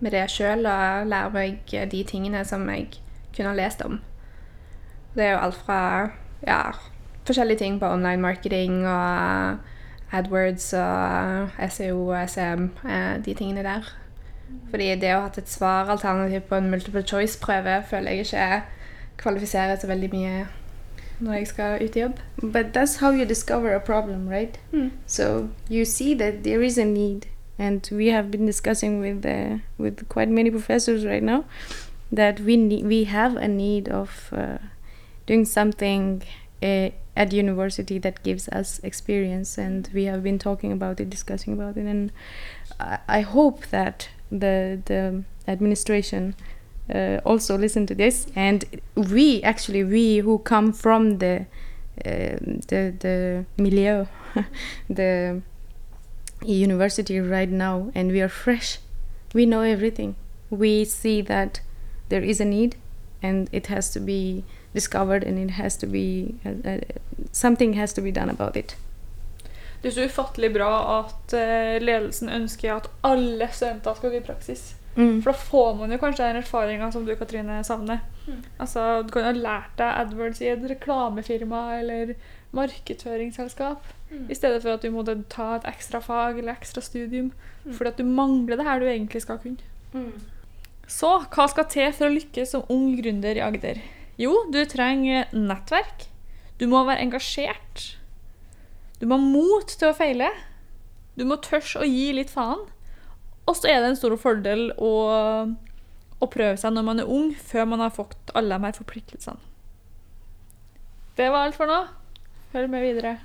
med 0.00 0.12
det 0.12 0.26
sjøl 0.30 0.66
og 0.66 1.06
lære 1.08 1.32
meg 1.32 1.74
de 1.92 2.02
tingene 2.04 2.44
som 2.44 2.66
jeg 2.68 2.90
kunne 3.36 3.52
ha 3.52 3.56
lest 3.56 3.84
om. 3.84 4.00
Det 5.16 5.24
er 5.24 5.36
jo 5.36 5.44
alt 5.46 5.60
fra 5.64 5.80
ja, 6.46 6.60
forskjellige 7.26 7.58
ting 7.58 7.78
på 7.80 7.88
online 7.88 8.20
marketing 8.20 8.82
og 8.86 9.58
AdWords 10.12 10.72
og 10.72 11.70
SEO 11.70 12.08
og 12.08 12.28
SM, 12.28 12.68
eh, 12.88 13.24
de 13.24 13.34
tingene 13.34 13.62
der. 13.62 13.88
Fordi 14.70 14.92
det 15.00 15.14
å 15.14 15.20
ha 15.20 15.26
hatt 15.26 15.38
et 15.38 15.50
svaralternativ 15.50 16.46
på 16.50 16.58
en 16.60 16.70
multiple 16.70 17.02
choice-prøve 17.02 17.80
føler 17.90 18.10
jeg 18.10 18.26
ikke 18.26 18.62
kvalifiserer 19.18 19.78
så 19.80 19.88
veldig 19.90 20.10
mye 20.12 20.46
når 21.18 21.32
jeg 21.32 21.46
skal 21.46 21.82
ut 21.82 21.96
i 21.96 22.00
jobb. 22.00 22.20
But 22.42 22.76
that's 22.76 22.98
how 23.00 23.10
you 23.10 23.24
discover 23.24 23.74
a 23.74 23.80
problem, 23.80 24.28
right? 24.28 24.58
Mm. 24.72 24.90
So 25.06 25.48
you 25.68 25.84
see 25.84 26.14
that 26.14 26.44
there 26.44 26.62
is 26.62 26.78
a 26.78 26.84
need, 26.84 27.26
and 27.58 27.88
we 27.92 28.08
have 28.08 28.30
been 28.30 28.46
discussing 28.46 29.00
with 29.00 29.24
uh, 29.24 29.58
with 29.78 30.08
quite 30.08 30.28
many 30.28 30.50
professors 30.50 31.04
right 31.04 31.22
now 31.22 31.44
that 32.12 32.40
we 32.40 32.56
we 32.82 33.04
have 33.04 33.36
a 33.36 33.48
need 33.48 33.88
of 33.88 34.32
uh, 34.32 34.58
doing 35.26 35.44
something 35.44 36.22
uh, 36.62 36.90
at 37.16 37.32
university 37.32 37.98
that 37.98 38.22
gives 38.22 38.48
us 38.48 38.78
experience, 38.82 39.58
and 39.58 39.88
we 39.94 40.04
have 40.04 40.22
been 40.22 40.38
talking 40.38 40.72
about 40.72 41.00
it, 41.00 41.10
discussing 41.10 41.54
about 41.54 41.76
it, 41.76 41.86
and 41.86 42.12
I, 42.78 42.98
I 43.08 43.20
hope 43.22 43.66
that 43.68 44.08
the 44.30 44.80
the 44.84 45.24
administration 45.48 46.34
uh, 46.94 47.20
also 47.24 47.56
listen 47.56 47.86
to 47.86 47.94
this. 47.94 48.26
And 48.36 48.64
we 48.94 49.42
actually 49.42 49.84
we 49.84 50.18
who 50.18 50.38
come 50.38 50.72
from 50.72 51.18
the 51.18 51.46
uh, 52.04 52.36
the 52.68 52.94
the 52.98 53.46
milieu 53.56 54.06
the 54.90 55.42
university 56.44 57.20
right 57.20 57.50
now 57.50 57.90
and 57.94 58.12
we 58.12 58.20
are 58.20 58.28
fresh 58.28 58.78
we 59.34 59.44
know 59.44 59.62
everything 59.62 60.14
we 60.50 60.84
see 60.84 61.22
that 61.22 61.62
there 62.08 62.22
is 62.22 62.40
a 62.40 62.44
need 62.44 62.76
and 63.22 63.48
it 63.52 63.66
has 63.66 63.90
to 63.90 64.00
be 64.00 64.44
discovered 64.74 65.24
and 65.24 65.38
it 65.38 65.50
has 65.50 65.76
to 65.76 65.86
be 65.86 66.34
uh, 66.44 66.68
uh, 66.70 66.78
something 67.32 67.72
has 67.72 67.92
to 67.92 68.00
be 68.00 68.10
done 68.10 68.30
about 68.30 68.56
it 68.56 68.76
Det 69.82 69.88
er 69.88 69.94
så 69.94 70.04
ufattelig 70.04 70.52
bra 70.54 70.98
at 70.98 71.34
eh, 71.36 71.82
ledelsen 71.82 72.28
ønsker 72.28 72.72
at 72.74 72.88
alle 73.04 73.48
studenter 73.52 73.94
skal 73.94 74.10
gå 74.10 74.16
i 74.16 74.24
praksis. 74.24 74.76
Mm. 74.96 75.22
For 75.22 75.30
da 75.30 75.36
får 75.38 75.74
man 75.78 75.92
jo 75.92 75.98
kanskje 76.00 76.24
den 76.24 76.36
erfaringa 76.40 76.88
som 76.90 77.04
du 77.06 77.14
Katrine 77.14 77.64
savner. 77.64 77.98
Mm. 78.26 78.40
Altså, 78.58 79.02
Du 79.02 79.12
kan 79.12 79.22
jo 79.22 79.26
ha 79.26 79.32
lært 79.32 79.76
deg 79.78 80.00
AdWords 80.00 80.40
i 80.40 80.48
et 80.48 80.64
reklamefirma 80.70 81.78
eller 81.78 82.14
markedsføringsselskap. 82.56 83.84
Mm. 84.10 84.30
I 84.30 84.36
stedet 84.38 84.62
for 84.62 84.76
at 84.76 84.84
du 84.84 84.92
måtte 84.94 85.16
ta 85.32 85.56
et 85.56 85.66
ekstra 85.68 86.00
fag 86.04 86.38
eller 86.38 86.54
ekstra 86.54 86.82
studium. 86.84 87.32
Mm. 87.64 87.74
Fordi 87.74 87.92
at 87.92 88.00
du 88.00 88.06
mangler 88.06 88.58
det 88.58 88.66
her 88.68 88.80
du 88.80 88.88
egentlig 88.90 89.24
skal 89.24 89.40
kunne. 89.42 89.62
Så 90.86 91.10
hva 91.32 91.46
skal 91.50 91.66
til 91.72 91.90
for 91.96 92.06
å 92.06 92.14
lykkes 92.14 92.52
som 92.54 92.66
ung 92.70 92.92
gründer 92.98 93.38
i 93.38 93.42
Agder? 93.42 93.80
Jo, 94.20 94.44
du 94.52 94.60
trenger 94.70 95.26
nettverk. 95.34 96.06
Du 96.60 96.66
må 96.70 96.84
være 96.86 97.02
engasjert. 97.04 97.96
Du 99.00 99.06
må 99.08 99.18
ha 99.18 99.24
mot 99.24 99.68
til 99.68 99.90
å 99.90 99.96
feile. 99.96 100.30
Du 101.18 101.26
må 101.28 101.40
tørre 101.42 101.82
å 101.82 101.88
gi 101.88 102.12
litt 102.16 102.32
faen. 102.32 102.62
Og 103.46 103.58
så 103.58 103.70
er 103.70 103.82
det 103.82 103.92
en 103.92 103.98
stor 103.98 104.14
fordel 104.20 104.70
å, 104.82 104.92
å 106.18 106.30
prøve 106.32 106.56
seg 106.60 106.74
når 106.74 106.86
man 106.86 107.02
er 107.02 107.12
ung, 107.12 107.30
før 107.34 107.68
man 107.68 107.84
har 107.84 107.94
fått 107.94 108.32
alle 108.38 108.56
de 108.56 108.68
her 108.68 108.78
forpliktelsene. 108.78 109.42
Det 111.16 111.30
var 111.32 111.46
alt 111.46 111.56
for 111.56 111.70
nå. 111.70 111.78
Følg 112.52 112.72
med 112.72 112.84
videre. 112.84 113.16